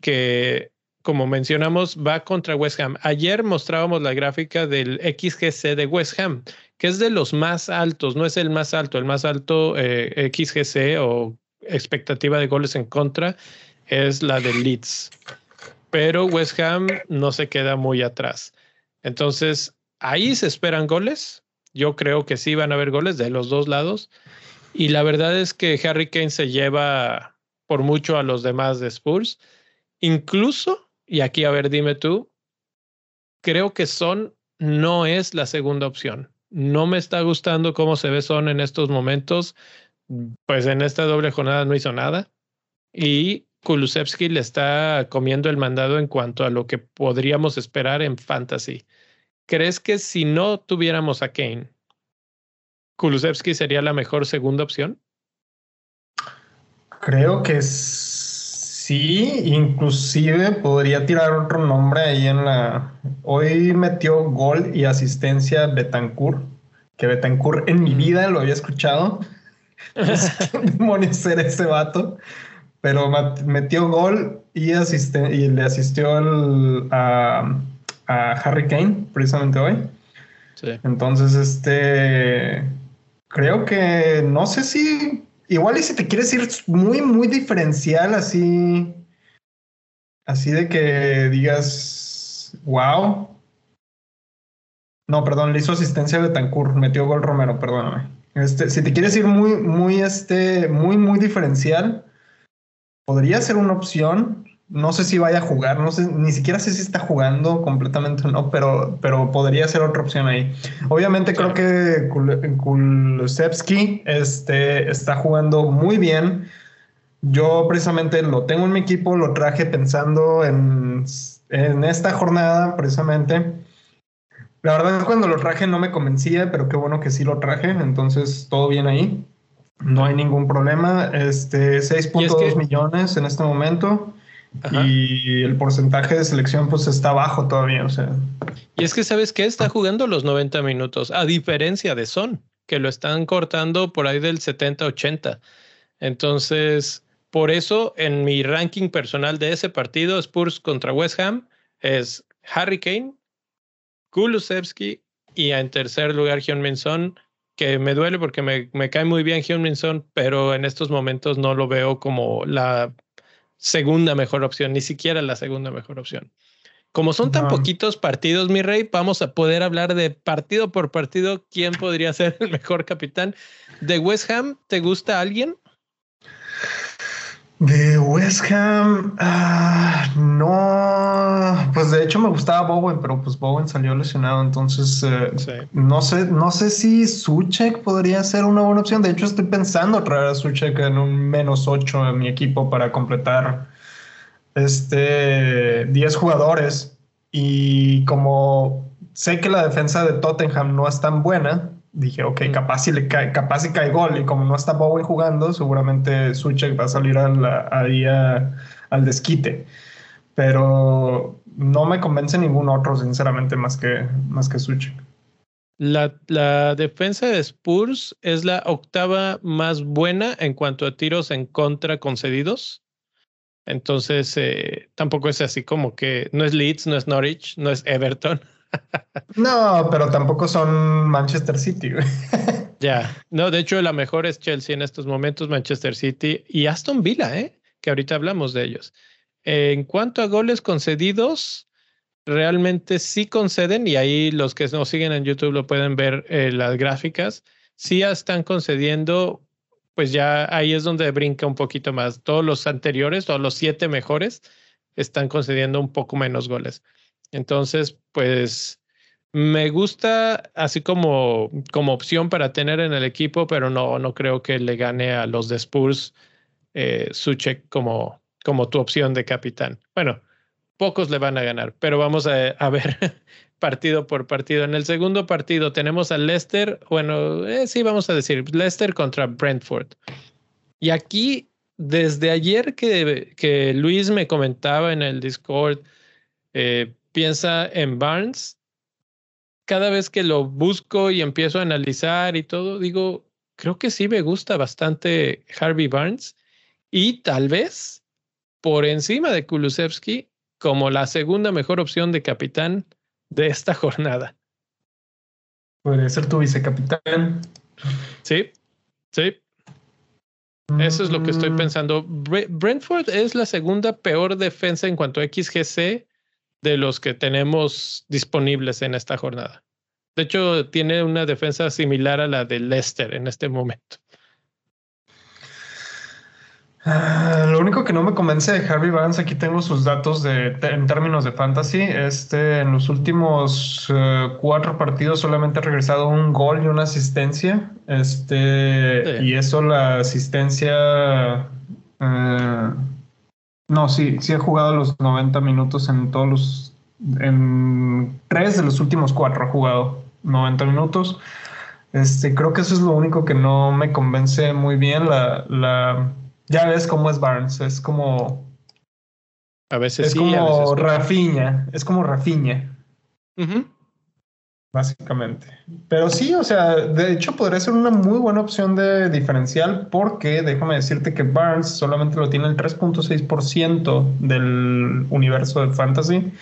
que, 0.00 0.72
como 1.02 1.26
mencionamos, 1.28 1.96
va 1.96 2.24
contra 2.24 2.56
West 2.56 2.80
Ham. 2.80 2.96
Ayer 3.02 3.44
mostrábamos 3.44 4.02
la 4.02 4.12
gráfica 4.14 4.66
del 4.66 5.00
XGC 5.00 5.76
de 5.76 5.86
West 5.86 6.18
Ham, 6.18 6.42
que 6.78 6.88
es 6.88 6.98
de 6.98 7.10
los 7.10 7.32
más 7.32 7.68
altos, 7.68 8.16
no 8.16 8.26
es 8.26 8.36
el 8.36 8.50
más 8.50 8.74
alto, 8.74 8.98
el 8.98 9.04
más 9.04 9.24
alto 9.24 9.74
eh, 9.76 10.30
XGC 10.34 10.98
o 11.00 11.36
expectativa 11.60 12.38
de 12.38 12.48
goles 12.48 12.74
en 12.74 12.84
contra 12.86 13.36
es 13.86 14.22
la 14.22 14.40
de 14.40 14.52
Leeds. 14.52 15.10
Pero 15.90 16.26
West 16.26 16.58
Ham 16.58 16.88
no 17.08 17.30
se 17.30 17.48
queda 17.48 17.76
muy 17.76 18.02
atrás. 18.02 18.52
Entonces, 19.04 19.74
ahí 20.00 20.34
se 20.34 20.48
esperan 20.48 20.88
goles 20.88 21.42
yo 21.72 21.96
creo 21.96 22.26
que 22.26 22.36
sí 22.36 22.54
van 22.54 22.72
a 22.72 22.74
haber 22.74 22.90
goles 22.90 23.16
de 23.18 23.30
los 23.30 23.48
dos 23.48 23.68
lados. 23.68 24.10
Y 24.74 24.88
la 24.88 25.02
verdad 25.02 25.38
es 25.38 25.54
que 25.54 25.80
Harry 25.84 26.08
Kane 26.08 26.30
se 26.30 26.48
lleva 26.48 27.38
por 27.66 27.82
mucho 27.82 28.18
a 28.18 28.22
los 28.22 28.42
demás 28.42 28.80
de 28.80 28.88
Spurs. 28.88 29.38
Incluso, 30.00 30.90
y 31.06 31.20
aquí 31.20 31.44
a 31.44 31.50
ver, 31.50 31.70
dime 31.70 31.94
tú, 31.94 32.30
creo 33.42 33.74
que 33.74 33.86
Son 33.86 34.34
no 34.58 35.06
es 35.06 35.34
la 35.34 35.46
segunda 35.46 35.86
opción. 35.86 36.32
No 36.50 36.86
me 36.86 36.98
está 36.98 37.20
gustando 37.22 37.74
cómo 37.74 37.96
se 37.96 38.10
ve 38.10 38.22
Son 38.22 38.48
en 38.48 38.60
estos 38.60 38.88
momentos. 38.88 39.54
Pues 40.46 40.66
en 40.66 40.82
esta 40.82 41.04
doble 41.04 41.30
jornada 41.30 41.64
no 41.64 41.74
hizo 41.74 41.92
nada. 41.92 42.30
Y 42.92 43.46
Kulusevski 43.64 44.28
le 44.28 44.40
está 44.40 45.06
comiendo 45.08 45.48
el 45.48 45.56
mandado 45.56 45.98
en 45.98 46.08
cuanto 46.08 46.44
a 46.44 46.50
lo 46.50 46.66
que 46.66 46.78
podríamos 46.78 47.56
esperar 47.58 48.02
en 48.02 48.18
Fantasy. 48.18 48.84
¿Crees 49.52 49.80
que 49.80 49.98
si 49.98 50.24
no 50.24 50.58
tuviéramos 50.60 51.20
a 51.20 51.28
Kane, 51.28 51.68
Kulusevski 52.96 53.52
sería 53.52 53.82
la 53.82 53.92
mejor 53.92 54.24
segunda 54.24 54.64
opción? 54.64 54.98
Creo 57.02 57.42
que 57.42 57.60
sí, 57.60 59.42
inclusive 59.44 60.52
podría 60.52 61.04
tirar 61.04 61.34
otro 61.34 61.66
nombre 61.66 62.00
ahí 62.00 62.28
en 62.28 62.46
la... 62.46 62.94
Hoy 63.24 63.74
metió 63.74 64.24
gol 64.30 64.74
y 64.74 64.86
asistencia 64.86 65.66
Betancourt, 65.66 66.42
que 66.96 67.06
Betancourt 67.08 67.68
en 67.68 67.82
mi 67.82 67.94
mm. 67.94 67.98
vida 67.98 68.30
lo 68.30 68.40
había 68.40 68.54
escuchado. 68.54 69.20
demonios 70.78 71.26
era 71.26 71.42
ese 71.42 71.66
vato? 71.66 72.16
Pero 72.80 73.12
metió 73.44 73.86
gol 73.90 74.40
y, 74.54 74.70
y 74.72 75.48
le 75.48 75.62
asistió 75.62 76.16
al, 76.16 76.88
a 76.90 77.60
a 78.12 78.32
Harry 78.32 78.66
Kane 78.68 79.06
precisamente 79.12 79.58
hoy. 79.58 79.78
Entonces, 80.84 81.34
este, 81.34 82.62
creo 83.28 83.64
que, 83.64 84.22
no 84.24 84.46
sé 84.46 84.62
si, 84.62 85.24
igual 85.48 85.76
y 85.76 85.82
si 85.82 85.94
te 85.94 86.06
quieres 86.06 86.32
ir 86.32 86.48
muy, 86.68 87.02
muy 87.02 87.26
diferencial, 87.26 88.14
así, 88.14 88.94
así 90.24 90.52
de 90.52 90.68
que 90.68 91.28
digas, 91.30 92.56
wow. 92.64 93.28
No, 95.08 95.24
perdón, 95.24 95.52
le 95.52 95.58
hizo 95.58 95.72
asistencia 95.72 96.18
a 96.18 96.22
Betancourt, 96.22 96.76
metió 96.76 97.06
gol 97.06 97.22
Romero, 97.22 97.58
perdóname. 97.58 98.08
Este, 98.34 98.70
si 98.70 98.82
te 98.82 98.92
quieres 98.92 99.16
ir 99.16 99.26
muy, 99.26 99.56
muy, 99.56 100.00
este, 100.00 100.68
muy, 100.68 100.96
muy 100.96 101.18
diferencial, 101.18 102.04
podría 103.04 103.40
ser 103.40 103.56
una 103.56 103.72
opción 103.72 104.46
No 104.72 104.94
sé 104.94 105.04
si 105.04 105.18
vaya 105.18 105.36
a 105.36 105.42
jugar, 105.42 105.80
no 105.80 105.92
sé, 105.92 106.06
ni 106.06 106.32
siquiera 106.32 106.58
sé 106.58 106.72
si 106.72 106.80
está 106.80 106.98
jugando 106.98 107.60
completamente 107.60 108.26
o 108.26 108.30
no, 108.30 108.48
pero, 108.48 108.98
pero 109.02 109.30
podría 109.30 109.68
ser 109.68 109.82
otra 109.82 110.00
opción 110.00 110.26
ahí. 110.26 110.50
Obviamente 110.88 111.34
creo 111.34 111.52
que 111.52 112.08
Kulusevski 112.56 114.02
este, 114.06 114.90
está 114.90 115.16
jugando 115.16 115.70
muy 115.70 115.98
bien. 115.98 116.48
Yo 117.20 117.66
precisamente 117.68 118.22
lo 118.22 118.44
tengo 118.44 118.64
en 118.64 118.72
mi 118.72 118.80
equipo, 118.80 119.14
lo 119.14 119.34
traje 119.34 119.66
pensando 119.66 120.42
en, 120.42 121.04
en 121.50 121.84
esta 121.84 122.12
jornada 122.12 122.74
precisamente. 122.74 123.52
La 124.62 124.72
verdad 124.72 124.94
es 124.94 124.98
que 125.00 125.04
cuando 125.04 125.28
lo 125.28 125.36
traje 125.36 125.66
no 125.66 125.80
me 125.80 125.90
convencía, 125.90 126.50
pero 126.50 126.70
qué 126.70 126.78
bueno 126.78 126.98
que 127.00 127.10
sí 127.10 127.24
lo 127.24 127.40
traje, 127.40 127.68
entonces 127.68 128.46
todo 128.48 128.68
bien 128.68 128.86
ahí. 128.86 129.22
No 129.84 130.06
hay 130.06 130.14
ningún 130.14 130.48
problema. 130.48 131.10
Este, 131.12 131.78
6.2 131.78 132.56
millones 132.56 133.18
en 133.18 133.26
este 133.26 133.42
momento. 133.42 134.14
Y 134.70 135.42
el 135.42 135.56
porcentaje 135.56 136.16
de 136.16 136.24
selección 136.24 136.68
pues 136.68 136.86
está 136.86 137.12
bajo 137.12 137.48
todavía, 137.48 137.84
o 137.84 137.88
sea. 137.88 138.10
Y 138.76 138.84
es 138.84 138.94
que 138.94 139.04
sabes 139.04 139.32
que 139.32 139.44
está 139.44 139.68
jugando 139.68 140.06
los 140.06 140.24
90 140.24 140.62
minutos, 140.62 141.10
a 141.10 141.24
diferencia 141.24 141.94
de 141.94 142.06
Son, 142.06 142.42
que 142.66 142.78
lo 142.78 142.88
están 142.88 143.26
cortando 143.26 143.92
por 143.92 144.06
ahí 144.06 144.20
del 144.20 144.38
70-80. 144.38 145.40
Entonces, 146.00 147.04
por 147.30 147.50
eso 147.50 147.94
en 147.96 148.24
mi 148.24 148.42
ranking 148.42 148.88
personal 148.88 149.38
de 149.38 149.52
ese 149.52 149.68
partido, 149.68 150.18
Spurs 150.18 150.60
contra 150.60 150.92
West 150.92 151.18
Ham, 151.18 151.48
es 151.80 152.24
Harry 152.54 152.78
Kane, 152.78 153.14
Kulusevski 154.10 155.02
y 155.34 155.50
en 155.50 155.70
tercer 155.70 156.14
lugar 156.14 156.40
Hyun 156.40 156.60
Min 156.60 156.76
Son, 156.76 157.18
que 157.56 157.78
me 157.78 157.94
duele 157.94 158.18
porque 158.18 158.42
me, 158.42 158.68
me 158.72 158.90
cae 158.90 159.04
muy 159.04 159.22
bien 159.22 159.42
Hyun 159.42 159.62
Min 159.62 159.76
Son, 159.76 160.06
pero 160.12 160.54
en 160.54 160.64
estos 160.64 160.90
momentos 160.90 161.38
no 161.38 161.54
lo 161.54 161.68
veo 161.68 161.98
como 161.98 162.44
la 162.44 162.94
segunda 163.62 164.16
mejor 164.16 164.42
opción, 164.42 164.72
ni 164.72 164.80
siquiera 164.80 165.22
la 165.22 165.36
segunda 165.36 165.70
mejor 165.70 166.00
opción. 166.00 166.32
Como 166.90 167.14
son 167.14 167.30
tan 167.30 167.48
poquitos 167.48 167.96
partidos, 167.96 168.50
mi 168.50 168.60
rey, 168.60 168.90
vamos 168.92 169.22
a 169.22 169.32
poder 169.32 169.62
hablar 169.62 169.94
de 169.94 170.10
partido 170.10 170.72
por 170.72 170.90
partido 170.90 171.46
quién 171.48 171.72
podría 171.72 172.12
ser 172.12 172.36
el 172.40 172.50
mejor 172.50 172.84
capitán. 172.84 173.34
¿De 173.80 173.98
West 173.98 174.30
Ham 174.30 174.58
te 174.66 174.80
gusta 174.80 175.20
alguien? 175.20 175.56
De 177.62 177.96
West 177.96 178.50
Ham, 178.50 179.14
ah, 179.20 180.12
no, 180.16 181.70
pues 181.72 181.92
de 181.92 182.02
hecho 182.02 182.18
me 182.18 182.28
gustaba 182.28 182.66
Bowen, 182.66 182.98
pero 183.00 183.22
pues 183.22 183.38
Bowen 183.38 183.68
salió 183.68 183.94
lesionado, 183.94 184.42
entonces 184.42 185.00
eh, 185.04 185.68
no 185.72 186.02
sé, 186.02 186.26
no 186.26 186.50
sé 186.50 186.70
si 186.70 187.06
Suchek 187.06 187.82
podría 187.84 188.24
ser 188.24 188.46
una 188.46 188.62
buena 188.62 188.80
opción. 188.80 189.00
De 189.00 189.10
hecho, 189.10 189.26
estoy 189.26 189.44
pensando 189.44 190.02
traer 190.02 190.26
a 190.26 190.34
Suchek 190.34 190.76
en 190.80 190.98
un 190.98 191.14
menos 191.14 191.68
8 191.68 192.08
en 192.08 192.18
mi 192.18 192.26
equipo 192.26 192.68
para 192.68 192.90
completar 192.90 193.68
este 194.56 195.84
10 195.84 196.16
jugadores. 196.16 196.98
Y 197.30 198.04
como 198.06 198.90
sé 199.12 199.38
que 199.38 199.48
la 199.48 199.68
defensa 199.68 200.04
de 200.04 200.14
Tottenham 200.14 200.74
no 200.74 200.88
es 200.88 201.00
tan 201.00 201.22
buena, 201.22 201.70
dije, 201.92 202.22
ok, 202.22 202.48
mm. 202.48 202.52
capaz 202.52 202.78
si 202.84 202.92
le 202.92 203.06
cae, 203.08 203.32
capaz 203.32 203.60
si 203.60 203.72
cae 203.72 203.90
gol 203.90 204.18
y 204.18 204.24
como 204.24 204.44
no 204.44 204.56
está 204.56 204.72
Bowen 204.72 205.04
jugando, 205.04 205.52
seguramente 205.52 206.34
Suchek 206.34 206.78
va 206.78 206.84
a 206.84 206.88
salir 206.88 207.16
ahí 207.18 208.04
al 208.04 209.04
desquite. 209.04 209.66
Pero 210.34 211.40
no 211.56 211.84
me 211.84 212.00
convence 212.00 212.38
ningún 212.38 212.68
otro, 212.68 212.96
sinceramente, 212.96 213.56
más 213.56 213.76
que, 213.76 214.06
más 214.28 214.48
que 214.48 214.58
Suchek. 214.58 214.94
La, 215.78 216.14
la, 216.28 216.74
defensa 216.74 217.26
de 217.26 217.38
Spurs 217.40 218.16
es 218.22 218.44
la 218.44 218.62
octava 218.66 219.40
más 219.42 219.82
buena 219.82 220.36
en 220.38 220.54
cuanto 220.54 220.86
a 220.86 220.96
tiros 220.96 221.30
en 221.30 221.46
contra 221.46 221.98
concedidos. 221.98 222.82
Entonces, 223.66 224.36
eh, 224.36 224.90
tampoco 224.94 225.28
es 225.28 225.40
así 225.40 225.62
como 225.64 225.94
que 225.94 226.28
no 226.32 226.44
es 226.44 226.54
Leeds, 226.54 226.86
no 226.86 226.96
es 226.96 227.06
Norwich, 227.06 227.56
no 227.58 227.70
es 227.70 227.82
Everton. 227.86 228.40
No, 229.36 229.88
pero 229.90 230.10
tampoco 230.10 230.48
son 230.48 231.08
Manchester 231.08 231.58
City. 231.58 231.90
ya, 232.80 233.14
no, 233.30 233.50
de 233.50 233.60
hecho 233.60 233.80
la 233.82 233.92
mejor 233.92 234.26
es 234.26 234.38
Chelsea 234.38 234.74
en 234.74 234.82
estos 234.82 235.06
momentos, 235.06 235.48
Manchester 235.48 235.94
City 235.94 236.44
y 236.48 236.66
Aston 236.66 237.02
Villa, 237.02 237.38
¿eh? 237.38 237.58
que 237.80 237.90
ahorita 237.90 238.14
hablamos 238.14 238.52
de 238.52 238.64
ellos. 238.64 238.92
En 239.44 239.84
cuanto 239.84 240.22
a 240.22 240.26
goles 240.26 240.60
concedidos, 240.60 241.68
realmente 242.24 242.98
sí 242.98 243.26
conceden 243.26 243.86
y 243.86 243.96
ahí 243.96 244.30
los 244.30 244.54
que 244.54 244.68
nos 244.68 244.88
siguen 244.88 245.12
en 245.12 245.24
YouTube 245.24 245.52
lo 245.52 245.66
pueden 245.66 245.96
ver 245.96 246.24
eh, 246.28 246.52
las 246.52 246.76
gráficas. 246.76 247.42
Sí 247.76 248.02
están 248.02 248.44
concediendo, 248.44 249.42
pues 249.94 250.12
ya 250.12 250.54
ahí 250.54 250.72
es 250.72 250.84
donde 250.84 251.10
brinca 251.10 251.46
un 251.46 251.56
poquito 251.56 251.92
más. 251.92 252.22
Todos 252.22 252.44
los 252.44 252.66
anteriores, 252.66 253.24
todos 253.24 253.40
los 253.40 253.54
siete 253.54 253.88
mejores, 253.88 254.42
están 254.94 255.28
concediendo 255.28 255.80
un 255.80 255.92
poco 255.92 256.16
menos 256.16 256.48
goles. 256.48 256.82
Entonces, 257.32 257.98
pues 258.12 258.80
me 259.32 259.70
gusta 259.70 260.50
así 260.54 260.82
como, 260.82 261.50
como 261.72 261.94
opción 261.94 262.28
para 262.28 262.52
tener 262.52 262.80
en 262.80 262.92
el 262.92 263.04
equipo, 263.04 263.46
pero 263.46 263.70
no, 263.70 263.98
no 263.98 264.14
creo 264.14 264.42
que 264.42 264.58
le 264.58 264.76
gane 264.76 265.12
a 265.12 265.26
los 265.26 265.48
de 265.48 265.56
Spurs 265.56 266.14
eh, 266.74 267.10
como, 267.70 268.22
como 268.44 268.68
tu 268.68 268.78
opción 268.78 269.14
de 269.14 269.24
capitán. 269.24 269.80
Bueno, 269.94 270.20
pocos 270.76 271.10
le 271.10 271.18
van 271.18 271.38
a 271.38 271.42
ganar, 271.42 271.74
pero 271.78 271.98
vamos 271.98 272.26
a, 272.26 272.48
a 272.48 272.70
ver 272.70 272.96
partido 273.58 274.06
por 274.06 274.26
partido. 274.26 274.64
En 274.64 274.74
el 274.74 274.84
segundo 274.84 275.26
partido 275.26 275.72
tenemos 275.72 276.12
a 276.12 276.18
Leicester, 276.18 276.78
bueno, 276.90 277.46
eh, 277.46 277.66
sí, 277.66 277.82
vamos 277.82 278.10
a 278.10 278.14
decir, 278.14 278.54
Leicester 278.54 278.92
contra 278.92 279.26
Brentford. 279.26 279.88
Y 280.78 280.90
aquí, 280.90 281.48
desde 281.78 282.30
ayer 282.30 282.74
que, 282.74 283.32
que 283.36 283.72
Luis 283.72 284.10
me 284.10 284.26
comentaba 284.26 284.92
en 284.92 285.00
el 285.00 285.20
Discord, 285.20 285.78
eh, 286.52 286.92
piensa 287.12 287.66
en 287.66 287.98
Barnes, 287.98 288.58
cada 289.66 289.90
vez 289.90 290.10
que 290.10 290.22
lo 290.22 290.44
busco 290.44 291.10
y 291.10 291.20
empiezo 291.20 291.58
a 291.58 291.62
analizar 291.62 292.36
y 292.36 292.42
todo, 292.42 292.78
digo, 292.78 293.24
creo 293.56 293.78
que 293.78 293.90
sí 293.90 294.08
me 294.08 294.20
gusta 294.20 294.56
bastante 294.56 295.44
Harvey 295.60 295.86
Barnes 295.86 296.36
y 296.90 297.22
tal 297.22 297.48
vez 297.48 298.02
por 298.60 298.84
encima 298.84 299.30
de 299.30 299.46
Kulusevski 299.46 300.28
como 300.58 300.90
la 300.90 301.06
segunda 301.06 301.52
mejor 301.52 301.80
opción 301.80 302.12
de 302.12 302.22
capitán 302.22 302.86
de 303.30 303.46
esta 303.48 303.74
jornada. 303.74 304.36
Podría 305.82 306.08
ser 306.08 306.28
tu 306.28 306.38
vicecapitán. 306.38 307.40
Sí, 308.22 308.50
sí. 309.10 309.36
Eso 310.78 311.02
es 311.02 311.10
lo 311.10 311.22
que 311.22 311.32
estoy 311.32 311.50
mm. 311.50 311.56
pensando. 311.56 312.04
Brentford 312.06 313.08
es 313.10 313.34
la 313.34 313.46
segunda 313.46 313.96
peor 313.96 314.36
defensa 314.36 314.86
en 314.86 314.96
cuanto 314.96 315.20
a 315.20 315.24
XGC 315.24 316.06
de 316.62 316.76
los 316.76 317.00
que 317.00 317.14
tenemos 317.14 318.06
disponibles 318.08 318.82
en 318.82 318.94
esta 318.94 319.16
jornada. 319.16 319.64
De 320.16 320.22
hecho, 320.24 320.68
tiene 320.70 321.02
una 321.02 321.26
defensa 321.26 321.70
similar 321.70 322.20
a 322.20 322.28
la 322.28 322.44
de 322.44 322.60
Leicester 322.60 323.14
en 323.14 323.26
este 323.26 323.48
momento. 323.48 323.96
Ah, 326.84 327.46
lo 327.48 327.60
único 327.60 327.84
que 327.84 327.92
no 327.92 328.02
me 328.02 328.12
convence 328.12 328.58
de 328.58 328.66
Harvey 328.66 328.90
Barnes, 328.90 329.20
aquí 329.20 329.36
tengo 329.36 329.62
sus 329.62 329.84
datos 329.84 330.24
de, 330.24 330.56
en 330.62 330.86
términos 330.86 331.22
de 331.24 331.30
fantasy. 331.30 331.80
Este, 331.80 332.60
en 332.60 332.72
los 332.72 332.88
últimos 332.88 333.86
eh, 333.94 334.28
cuatro 334.40 334.76
partidos 334.78 335.20
solamente 335.20 335.60
ha 335.60 335.62
regresado 335.62 336.08
un 336.08 336.32
gol 336.32 336.62
y 336.64 336.66
una 336.66 336.82
asistencia. 336.82 337.70
Este, 337.86 339.22
y 339.22 339.34
eso 339.34 339.62
la 339.62 339.98
asistencia 339.98 341.46
eh, 342.00 342.70
no, 343.72 343.88
sí, 343.88 344.18
sí 344.20 344.34
he 344.34 344.38
jugado 344.38 344.76
los 344.76 345.00
90 345.00 345.40
minutos 345.40 345.88
en 345.88 346.10
todos 346.10 346.28
los. 346.28 346.76
En 347.20 348.20
tres 348.28 348.56
de 348.56 348.62
los 348.62 348.78
últimos 348.78 349.12
cuatro 349.12 349.46
he 349.46 349.48
jugado 349.48 350.04
90 350.22 350.64
minutos. 350.66 351.18
Este, 351.92 352.34
creo 352.34 352.52
que 352.52 352.60
eso 352.60 352.74
es 352.74 352.80
lo 352.80 352.92
único 352.92 353.24
que 353.24 353.34
no 353.34 353.72
me 353.72 353.90
convence 353.90 354.52
muy 354.52 354.76
bien. 354.76 355.08
La, 355.08 355.44
la, 355.48 356.12
ya 356.48 356.66
ves 356.66 356.86
cómo 356.86 357.10
es 357.10 357.18
Barnes, 357.18 357.60
es 357.60 357.80
como. 357.80 358.44
A 359.70 359.78
veces 359.78 360.08
es 360.08 360.14
como 360.14 360.74
Rafiña, 360.76 361.66
es 361.72 361.84
como 361.84 362.02
Rafiña 362.02 362.76
básicamente. 364.72 365.46
Pero 365.88 366.08
sí, 366.08 366.34
o 366.34 366.42
sea, 366.42 366.76
de 366.76 367.12
hecho 367.12 367.36
podría 367.36 367.60
ser 367.60 367.74
una 367.74 367.90
muy 367.90 368.18
buena 368.18 368.40
opción 368.40 368.74
de 368.74 369.10
diferencial 369.10 369.88
porque 369.90 370.42
déjame 370.42 370.76
decirte 370.76 371.12
que 371.12 371.22
Barnes 371.22 371.68
solamente 371.68 372.16
lo 372.16 372.30
tiene 372.30 372.48
el 372.48 372.56
3.6% 372.56 374.18
del 374.18 375.06
universo 375.10 375.66
de 375.66 375.74
fantasy. 375.74 376.32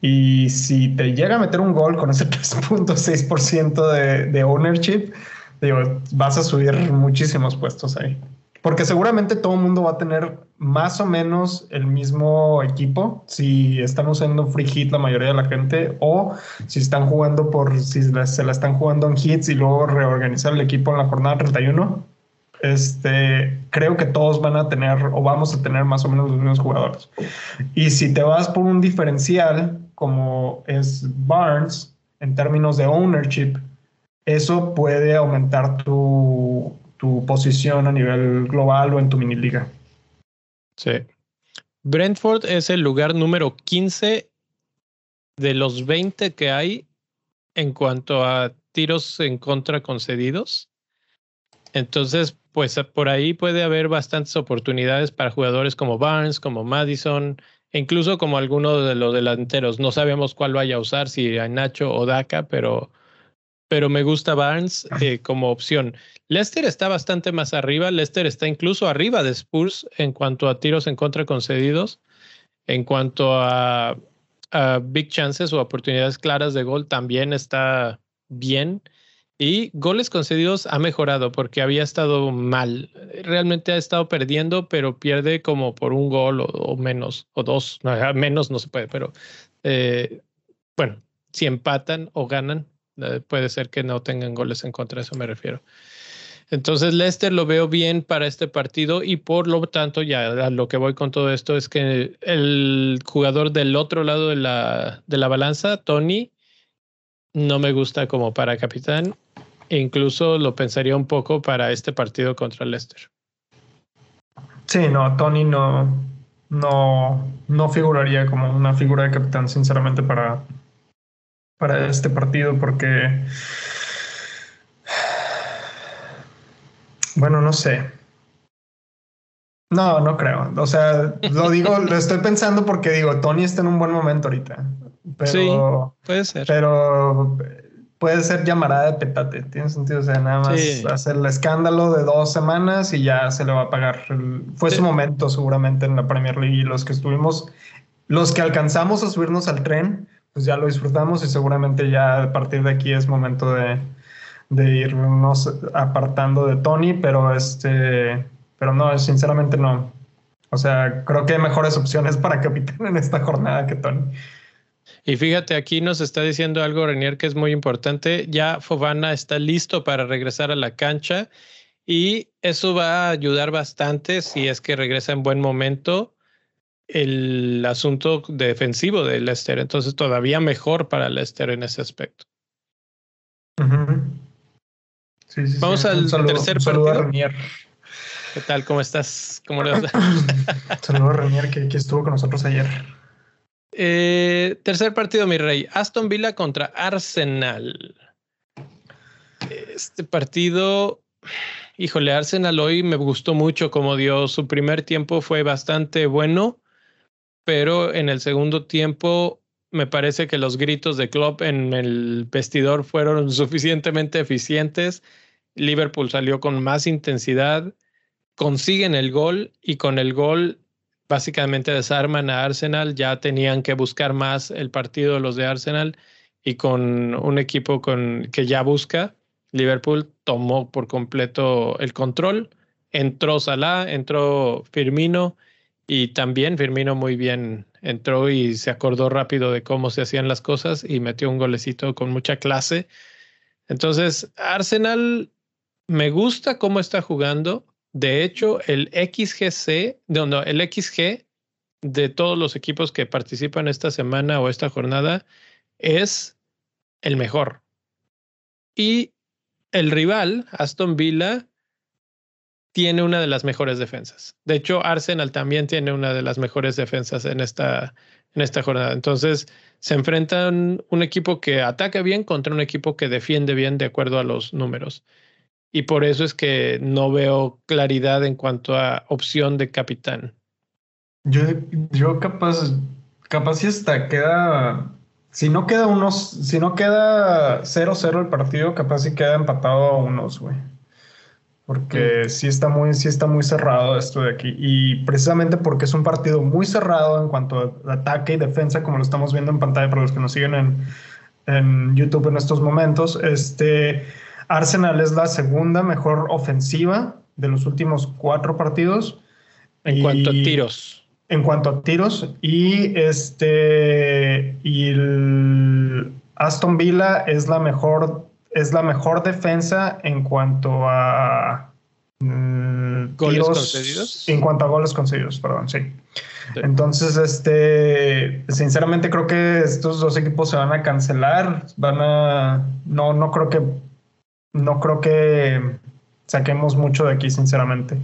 Y 0.00 0.48
si 0.50 0.94
te 0.94 1.12
llega 1.14 1.36
a 1.36 1.38
meter 1.40 1.60
un 1.60 1.72
gol 1.72 1.96
con 1.96 2.10
ese 2.10 2.26
3.6% 2.30 3.92
de, 3.92 4.26
de 4.26 4.44
ownership, 4.44 5.12
digo, 5.60 6.00
vas 6.12 6.38
a 6.38 6.44
subir 6.44 6.72
muchísimos 6.92 7.56
puestos 7.56 7.96
ahí. 7.96 8.16
Porque 8.62 8.84
seguramente 8.84 9.36
todo 9.36 9.54
el 9.54 9.60
mundo 9.60 9.84
va 9.84 9.92
a 9.92 9.98
tener 9.98 10.38
más 10.58 11.00
o 11.00 11.06
menos 11.06 11.66
el 11.70 11.86
mismo 11.86 12.62
equipo 12.62 13.22
si 13.26 13.80
están 13.80 14.08
usando 14.08 14.46
free 14.48 14.66
hit 14.66 14.90
la 14.90 14.98
mayoría 14.98 15.28
de 15.28 15.34
la 15.34 15.44
gente 15.44 15.96
o 16.00 16.34
si 16.66 16.80
están 16.80 17.06
jugando 17.06 17.50
por 17.50 17.78
si 17.78 18.02
se 18.02 18.44
la 18.44 18.52
están 18.52 18.74
jugando 18.74 19.08
en 19.08 19.14
hits 19.16 19.48
y 19.48 19.54
luego 19.54 19.86
reorganizar 19.86 20.52
el 20.52 20.60
equipo 20.60 20.90
en 20.90 20.98
la 20.98 21.06
jornada 21.06 21.38
31. 21.38 22.04
este, 22.62 23.56
creo 23.70 23.96
que 23.96 24.06
todos 24.06 24.40
van 24.40 24.56
a 24.56 24.68
tener 24.68 24.98
o 25.12 25.22
vamos 25.22 25.54
a 25.54 25.62
tener 25.62 25.84
más 25.84 26.04
o 26.04 26.08
menos 26.08 26.30
los 26.30 26.38
mismos 26.38 26.58
jugadores. 26.58 27.08
Y 27.74 27.90
si 27.90 28.12
te 28.12 28.22
vas 28.22 28.48
por 28.48 28.64
un 28.64 28.80
diferencial 28.80 29.78
como 29.94 30.64
es 30.66 31.06
Barnes 31.26 31.94
en 32.18 32.34
términos 32.34 32.76
de 32.76 32.86
ownership, 32.86 33.58
eso 34.26 34.74
puede 34.74 35.14
aumentar 35.14 35.76
tu, 35.84 36.72
tu 36.98 37.24
posición 37.26 37.86
a 37.86 37.92
nivel 37.92 38.46
global 38.46 38.94
o 38.94 38.98
en 38.98 39.08
tu 39.08 39.16
mini 39.16 39.36
liga. 39.36 39.66
Sí. 40.76 40.92
Brentford 41.82 42.44
es 42.44 42.70
el 42.70 42.80
lugar 42.80 43.14
número 43.14 43.56
15 43.56 44.30
de 45.36 45.54
los 45.54 45.86
20 45.86 46.34
que 46.34 46.50
hay 46.50 46.86
en 47.54 47.72
cuanto 47.72 48.24
a 48.24 48.52
tiros 48.72 49.18
en 49.20 49.38
contra 49.38 49.82
concedidos. 49.82 50.68
Entonces, 51.72 52.36
pues 52.52 52.78
por 52.94 53.08
ahí 53.08 53.34
puede 53.34 53.62
haber 53.62 53.88
bastantes 53.88 54.34
oportunidades 54.36 55.10
para 55.10 55.30
jugadores 55.30 55.76
como 55.76 55.98
Barnes, 55.98 56.40
como 56.40 56.64
Madison, 56.64 57.40
e 57.72 57.78
incluso 57.78 58.18
como 58.18 58.38
algunos 58.38 58.86
de 58.86 58.94
los 58.94 59.14
delanteros. 59.14 59.78
No 59.78 59.92
sabemos 59.92 60.34
cuál 60.34 60.54
vaya 60.54 60.76
a 60.76 60.80
usar, 60.80 61.08
si 61.08 61.38
a 61.38 61.48
Nacho 61.48 61.92
o 61.92 62.06
Daka, 62.06 62.44
pero, 62.48 62.90
pero 63.68 63.88
me 63.88 64.02
gusta 64.02 64.34
Barnes 64.34 64.88
eh, 65.00 65.20
como 65.20 65.50
opción. 65.50 65.94
Leicester 66.28 66.64
está 66.64 66.88
bastante 66.88 67.32
más 67.32 67.54
arriba. 67.54 67.90
Leicester 67.90 68.26
está 68.26 68.48
incluso 68.48 68.88
arriba 68.88 69.22
de 69.22 69.30
Spurs 69.30 69.86
en 69.96 70.12
cuanto 70.12 70.48
a 70.48 70.60
tiros 70.60 70.86
en 70.86 70.96
contra 70.96 71.24
concedidos. 71.24 72.00
En 72.66 72.84
cuanto 72.84 73.34
a, 73.34 73.98
a 74.50 74.80
big 74.82 75.08
chances 75.08 75.52
o 75.52 75.60
oportunidades 75.60 76.18
claras 76.18 76.54
de 76.54 76.62
gol, 76.62 76.86
también 76.86 77.32
está 77.32 78.00
bien. 78.28 78.82
Y 79.40 79.70
goles 79.72 80.10
concedidos 80.10 80.66
ha 80.66 80.80
mejorado 80.80 81.30
porque 81.30 81.62
había 81.62 81.84
estado 81.84 82.32
mal. 82.32 82.90
Realmente 83.22 83.70
ha 83.70 83.76
estado 83.76 84.08
perdiendo, 84.08 84.68
pero 84.68 84.98
pierde 84.98 85.42
como 85.42 85.76
por 85.76 85.92
un 85.92 86.08
gol 86.08 86.40
o, 86.40 86.76
menos, 86.76 87.28
o 87.34 87.44
dos. 87.44 87.78
menos 88.14 88.50
no 88.50 88.58
se 88.58 88.68
puede, 88.68 88.88
pero 88.88 89.12
eh, 89.62 90.22
bueno, 90.76 91.00
si 91.32 91.46
empatan 91.46 92.10
o 92.14 92.26
ganan, 92.26 92.66
eh, 93.00 93.20
puede 93.26 93.48
ser 93.48 93.70
que 93.70 93.82
no 93.82 94.02
tengan 94.02 94.34
goles 94.34 94.64
en 94.64 94.72
contra, 94.72 95.00
eso 95.00 95.14
me 95.16 95.26
refiero. 95.26 95.62
Entonces, 96.50 96.94
Leicester 96.94 97.32
lo 97.32 97.44
veo 97.44 97.68
bien 97.68 98.02
para 98.02 98.26
este 98.26 98.48
partido 98.48 99.02
y 99.02 99.16
por 99.16 99.46
lo 99.48 99.60
tanto, 99.66 100.02
ya 100.02 100.28
a 100.46 100.50
lo 100.50 100.66
que 100.66 100.78
voy 100.78 100.94
con 100.94 101.10
todo 101.10 101.32
esto 101.32 101.56
es 101.56 101.68
que 101.68 102.16
el 102.22 102.98
jugador 103.04 103.52
del 103.52 103.76
otro 103.76 104.02
lado 104.02 104.28
de 104.28 104.36
la, 104.36 105.02
de 105.06 105.18
la 105.18 105.28
balanza, 105.28 105.76
Tony, 105.76 106.32
no 107.34 107.58
me 107.58 107.72
gusta 107.72 108.08
como 108.08 108.32
para 108.32 108.56
capitán 108.56 109.14
incluso 109.70 110.38
lo 110.38 110.54
pensaría 110.54 110.96
un 110.96 111.06
poco 111.06 111.42
para 111.42 111.70
este 111.72 111.92
partido 111.92 112.34
contra 112.36 112.66
Leicester. 112.66 113.10
Sí, 114.66 114.88
no, 114.88 115.16
Tony 115.16 115.44
no, 115.44 115.88
no, 116.50 117.26
no 117.48 117.68
figuraría 117.68 118.26
como 118.26 118.54
una 118.54 118.74
figura 118.74 119.04
de 119.04 119.10
capitán, 119.10 119.48
sinceramente, 119.48 120.02
para, 120.02 120.42
para 121.58 121.86
este 121.86 122.08
partido, 122.08 122.58
porque, 122.58 123.24
bueno, 127.16 127.42
no 127.42 127.52
sé. 127.52 127.90
No, 129.70 130.00
no 130.00 130.16
creo. 130.16 130.52
O 130.56 130.66
sea, 130.66 131.14
lo 131.30 131.50
digo, 131.50 131.78
lo 131.78 131.94
estoy 131.94 132.18
pensando 132.18 132.64
porque 132.64 132.90
digo, 132.90 133.20
Tony 133.20 133.44
está 133.44 133.60
en 133.60 133.66
un 133.66 133.78
buen 133.78 133.90
momento 133.90 134.28
ahorita. 134.28 134.64
Pero, 135.18 135.30
sí, 135.30 136.06
puede 136.06 136.24
ser. 136.24 136.46
Pero 136.46 137.36
puede 137.98 138.22
ser 138.22 138.44
llamarada 138.44 138.92
de 138.92 138.92
petate, 138.94 139.42
tiene 139.42 139.68
sentido, 139.68 140.00
o 140.00 140.02
sea, 140.02 140.20
nada 140.20 140.40
más 140.40 140.84
hacer 140.90 141.16
el 141.16 141.26
escándalo 141.26 141.92
de 141.92 142.04
dos 142.04 142.32
semanas 142.32 142.92
y 142.92 143.02
ya 143.02 143.30
se 143.30 143.44
le 143.44 143.52
va 143.52 143.62
a 143.62 143.70
pagar. 143.70 144.04
Fue 144.56 144.70
su 144.70 144.82
momento 144.82 145.28
seguramente 145.28 145.86
en 145.86 145.96
la 145.96 146.06
Premier 146.06 146.36
League 146.36 146.56
y 146.56 146.62
los 146.62 146.84
que 146.84 146.92
estuvimos, 146.92 147.50
los 148.06 148.32
que 148.32 148.40
alcanzamos 148.40 149.02
a 149.02 149.10
subirnos 149.10 149.48
al 149.48 149.64
tren, 149.64 150.08
pues 150.32 150.44
ya 150.44 150.56
lo 150.56 150.66
disfrutamos 150.66 151.24
y 151.24 151.28
seguramente 151.28 151.90
ya 151.90 152.22
a 152.22 152.32
partir 152.32 152.62
de 152.62 152.70
aquí 152.70 152.92
es 152.92 153.08
momento 153.08 153.54
de, 153.54 153.78
de 154.50 154.76
irnos 154.78 155.52
apartando 155.74 156.46
de 156.46 156.56
Tony, 156.56 156.94
pero 156.94 157.34
este, 157.34 158.26
pero 158.58 158.74
no, 158.74 158.98
sinceramente 158.98 159.56
no. 159.56 159.92
O 160.50 160.56
sea, 160.56 161.04
creo 161.04 161.26
que 161.26 161.34
hay 161.34 161.40
mejores 161.40 161.76
opciones 161.76 162.16
para 162.16 162.40
capitán 162.40 162.86
en 162.86 162.96
esta 162.96 163.20
jornada 163.20 163.66
que 163.66 163.74
Tony. 163.74 164.00
Y 165.04 165.16
fíjate, 165.16 165.54
aquí 165.54 165.80
nos 165.80 166.00
está 166.00 166.22
diciendo 166.22 166.62
algo 166.62 166.86
Renier 166.86 167.18
que 167.18 167.26
es 167.26 167.34
muy 167.34 167.52
importante. 167.52 168.26
Ya 168.28 168.60
Fofana 168.60 169.12
está 169.12 169.38
listo 169.38 169.84
para 169.84 170.06
regresar 170.06 170.50
a 170.50 170.56
la 170.56 170.76
cancha 170.76 171.28
y 171.86 172.28
eso 172.42 172.74
va 172.74 173.06
a 173.06 173.10
ayudar 173.10 173.50
bastante 173.50 174.22
si 174.22 174.48
es 174.48 174.60
que 174.60 174.76
regresa 174.76 175.12
en 175.12 175.22
buen 175.22 175.40
momento 175.40 176.14
el 176.88 177.64
asunto 177.66 178.22
defensivo 178.28 179.04
de 179.04 179.20
Leicester. 179.20 179.58
Entonces 179.58 179.94
todavía 179.94 180.40
mejor 180.40 180.88
para 180.88 181.08
Leicester 181.08 181.50
en 181.50 181.62
ese 181.62 181.82
aspecto. 181.82 182.24
Vamos 185.60 185.84
al 185.84 186.10
tercer 186.26 186.58
partido. 186.58 187.30
¿Qué 188.34 188.40
tal? 188.40 188.64
¿Cómo 188.64 188.80
estás? 188.80 189.42
¿Cómo 189.46 189.62
le 189.62 189.72
vas? 189.72 189.92
Saludos 190.82 191.10
a 191.10 191.12
Renier 191.12 191.50
que 191.50 191.76
estuvo 191.76 192.02
con 192.02 192.12
nosotros 192.12 192.44
ayer. 192.44 192.66
Eh, 193.72 194.58
tercer 194.62 194.94
partido, 194.94 195.26
mi 195.26 195.38
rey. 195.38 195.66
Aston 195.72 196.08
Villa 196.08 196.34
contra 196.34 196.66
Arsenal. 196.74 197.94
Este 199.50 200.04
partido, 200.04 201.00
híjole, 201.76 202.12
Arsenal 202.12 202.58
hoy 202.58 202.82
me 202.82 202.96
gustó 202.96 203.34
mucho 203.34 203.70
como 203.70 203.96
dio. 203.96 204.28
Su 204.28 204.46
primer 204.46 204.82
tiempo 204.82 205.20
fue 205.20 205.42
bastante 205.42 206.06
bueno, 206.06 206.58
pero 207.48 207.94
en 207.94 208.10
el 208.10 208.20
segundo 208.20 208.66
tiempo 208.66 209.40
me 209.70 209.86
parece 209.86 210.26
que 210.26 210.36
los 210.36 210.58
gritos 210.58 210.98
de 210.98 211.08
Klopp 211.08 211.40
en 211.40 211.72
el 211.72 212.26
vestidor 212.30 212.84
fueron 212.84 213.30
suficientemente 213.32 214.20
eficientes. 214.20 215.02
Liverpool 215.54 216.10
salió 216.10 216.40
con 216.40 216.62
más 216.62 216.86
intensidad, 216.86 217.74
consiguen 218.34 218.94
el 218.94 219.10
gol 219.10 219.54
y 219.62 219.76
con 219.78 219.98
el 219.98 220.12
gol 220.12 220.60
básicamente 221.08 221.70
desarman 221.72 222.28
a 222.28 222.44
Arsenal, 222.44 222.94
ya 222.94 223.18
tenían 223.18 223.62
que 223.62 223.72
buscar 223.72 224.12
más 224.12 224.50
el 224.50 224.70
partido 224.70 225.18
los 225.18 225.34
de 225.34 225.46
Arsenal 225.46 225.96
y 226.44 226.56
con 226.56 227.14
un 227.14 227.38
equipo 227.38 227.80
con, 227.80 228.28
que 228.30 228.44
ya 228.44 228.60
busca, 228.60 229.16
Liverpool 229.52 230.12
tomó 230.24 230.70
por 230.70 230.86
completo 230.86 231.78
el 231.78 231.94
control, 231.94 232.50
entró 232.90 233.40
Salah, 233.40 233.90
entró 233.90 234.64
Firmino 234.70 235.38
y 235.90 236.08
también 236.08 236.58
Firmino 236.58 236.94
muy 236.94 237.16
bien 237.16 237.66
entró 237.80 238.28
y 238.28 238.54
se 238.56 238.70
acordó 238.70 239.08
rápido 239.08 239.50
de 239.50 239.62
cómo 239.62 239.88
se 239.88 240.02
hacían 240.02 240.28
las 240.28 240.42
cosas 240.42 240.84
y 240.86 241.00
metió 241.00 241.30
un 241.30 241.38
golecito 241.38 241.94
con 241.94 242.10
mucha 242.10 242.36
clase. 242.36 242.86
Entonces, 243.68 244.30
Arsenal 244.36 245.32
me 245.88 246.10
gusta 246.10 246.58
cómo 246.58 246.78
está 246.78 247.00
jugando. 247.00 247.66
De 247.92 248.22
hecho, 248.22 248.60
el 248.66 248.90
XGC, 248.92 249.98
no, 250.08 250.26
no, 250.26 250.42
el 250.42 250.60
XG 250.60 251.24
de 251.80 252.08
todos 252.10 252.36
los 252.36 252.54
equipos 252.54 252.92
que 252.92 253.06
participan 253.06 253.66
esta 253.66 253.90
semana 253.90 254.40
o 254.40 254.50
esta 254.50 254.68
jornada 254.68 255.24
es 255.78 256.38
el 257.00 257.16
mejor. 257.16 257.62
Y 258.74 259.14
el 259.72 259.90
rival, 259.90 260.46
Aston 260.50 260.96
Villa, 260.96 261.47
tiene 262.78 263.02
una 263.02 263.20
de 263.20 263.26
las 263.26 263.42
mejores 263.42 263.80
defensas. 263.80 264.36
De 264.44 264.54
hecho, 264.54 264.86
Arsenal 264.86 265.32
también 265.32 265.66
tiene 265.66 265.92
una 265.92 266.14
de 266.14 266.22
las 266.22 266.38
mejores 266.38 266.76
defensas 266.76 267.24
en 267.24 267.40
esta, 267.40 267.92
en 268.34 268.42
esta 268.42 268.62
jornada. 268.62 268.92
Entonces, 268.92 269.48
se 269.80 269.94
enfrentan 269.94 270.84
un 270.88 271.02
equipo 271.02 271.40
que 271.40 271.60
ataca 271.60 272.02
bien 272.02 272.22
contra 272.22 272.54
un 272.54 272.60
equipo 272.60 272.96
que 272.96 273.08
defiende 273.08 273.54
bien 273.54 273.78
de 273.78 273.86
acuerdo 273.86 274.20
a 274.20 274.22
los 274.22 274.54
números 274.54 275.02
y 275.72 275.82
por 275.82 276.04
eso 276.04 276.22
es 276.22 276.34
que 276.34 276.78
no 276.80 277.10
veo 277.10 277.58
claridad 277.66 278.24
en 278.24 278.36
cuanto 278.36 278.76
a 278.76 279.04
opción 279.08 279.58
de 279.58 279.72
capitán. 279.72 280.36
Yo, 281.24 281.42
yo 281.90 282.20
capaz, 282.20 282.74
capaz 283.22 283.56
si 283.56 283.66
hasta 283.66 284.06
queda, 284.06 284.92
si 285.32 285.48
no 285.48 285.66
queda 285.66 285.88
unos, 285.88 286.30
si 286.30 286.60
no 286.60 286.76
queda 286.76 287.62
0-0 287.64 288.20
el 288.20 288.28
partido, 288.28 288.76
capaz 288.76 289.00
si 289.00 289.16
queda 289.16 289.34
empatado 289.34 289.82
a 289.82 289.96
unos, 289.96 290.38
güey. 290.38 290.77
Porque 291.68 292.30
sí 292.30 292.46
está 292.46 292.70
muy, 292.70 292.94
sí 292.94 293.08
está 293.08 293.26
muy 293.26 293.42
cerrado 293.42 293.98
esto 293.98 294.22
de 294.22 294.30
aquí. 294.30 294.56
Y 294.56 295.04
precisamente 295.04 295.58
porque 295.58 295.84
es 295.84 295.92
un 295.92 296.02
partido 296.02 296.40
muy 296.40 296.64
cerrado 296.64 297.22
en 297.22 297.28
cuanto 297.28 297.78
a 297.86 297.92
ataque 297.92 298.32
y 298.32 298.36
defensa, 298.38 298.82
como 298.82 298.96
lo 298.96 299.02
estamos 299.02 299.34
viendo 299.34 299.50
en 299.50 299.58
pantalla 299.58 299.90
para 299.90 300.00
los 300.00 300.12
que 300.12 300.18
nos 300.18 300.32
siguen 300.32 300.54
en, 300.54 300.76
en 301.46 301.94
YouTube 301.94 302.28
en 302.28 302.38
estos 302.38 302.62
momentos, 302.62 303.20
este 303.22 304.06
Arsenal 304.48 304.98
es 305.02 305.12
la 305.12 305.26
segunda 305.26 305.82
mejor 305.82 306.24
ofensiva 306.30 307.16
de 307.36 307.48
los 307.48 307.66
últimos 307.66 308.06
cuatro 308.16 308.56
partidos. 308.56 309.20
En 309.84 310.00
cuanto 310.00 310.30
a 310.30 310.32
tiros. 310.32 311.06
En 311.28 311.42
cuanto 311.42 311.68
a 311.68 311.82
tiros. 311.82 312.34
Y 312.40 312.98
este. 312.98 314.56
Y 314.62 314.88
el 314.88 316.12
Aston 316.36 316.78
Villa 316.78 317.18
es 317.26 317.46
la 317.46 317.58
mejor. 317.58 318.26
Es 318.50 318.72
la 318.72 318.82
mejor 318.82 319.22
defensa 319.22 319.98
en 320.02 320.22
cuanto 320.22 320.88
a. 320.88 321.70
Mm, 322.20 323.16
¿Goles 323.16 323.44
concedidos? 323.44 324.28
En 324.28 324.40
cuanto 324.40 324.64
a 324.64 324.68
goles 324.68 324.92
concedidos, 324.92 325.38
perdón, 325.40 325.68
sí. 325.68 325.92
Entonces, 326.56 327.16
este, 327.16 328.44
sinceramente 328.48 329.10
creo 329.10 329.26
que 329.26 329.58
estos 329.58 330.00
dos 330.00 330.16
equipos 330.16 330.50
se 330.50 330.56
van 330.56 330.72
a 330.72 330.82
cancelar. 330.82 331.66
Van 331.76 332.00
a, 332.00 332.66
no, 332.86 333.12
no 333.12 333.30
creo 333.30 333.48
que, 333.48 333.62
no 334.54 334.80
creo 334.80 335.00
que 335.00 335.78
saquemos 336.26 336.76
mucho 336.76 337.04
de 337.04 337.14
aquí, 337.14 337.30
sinceramente. 337.30 337.98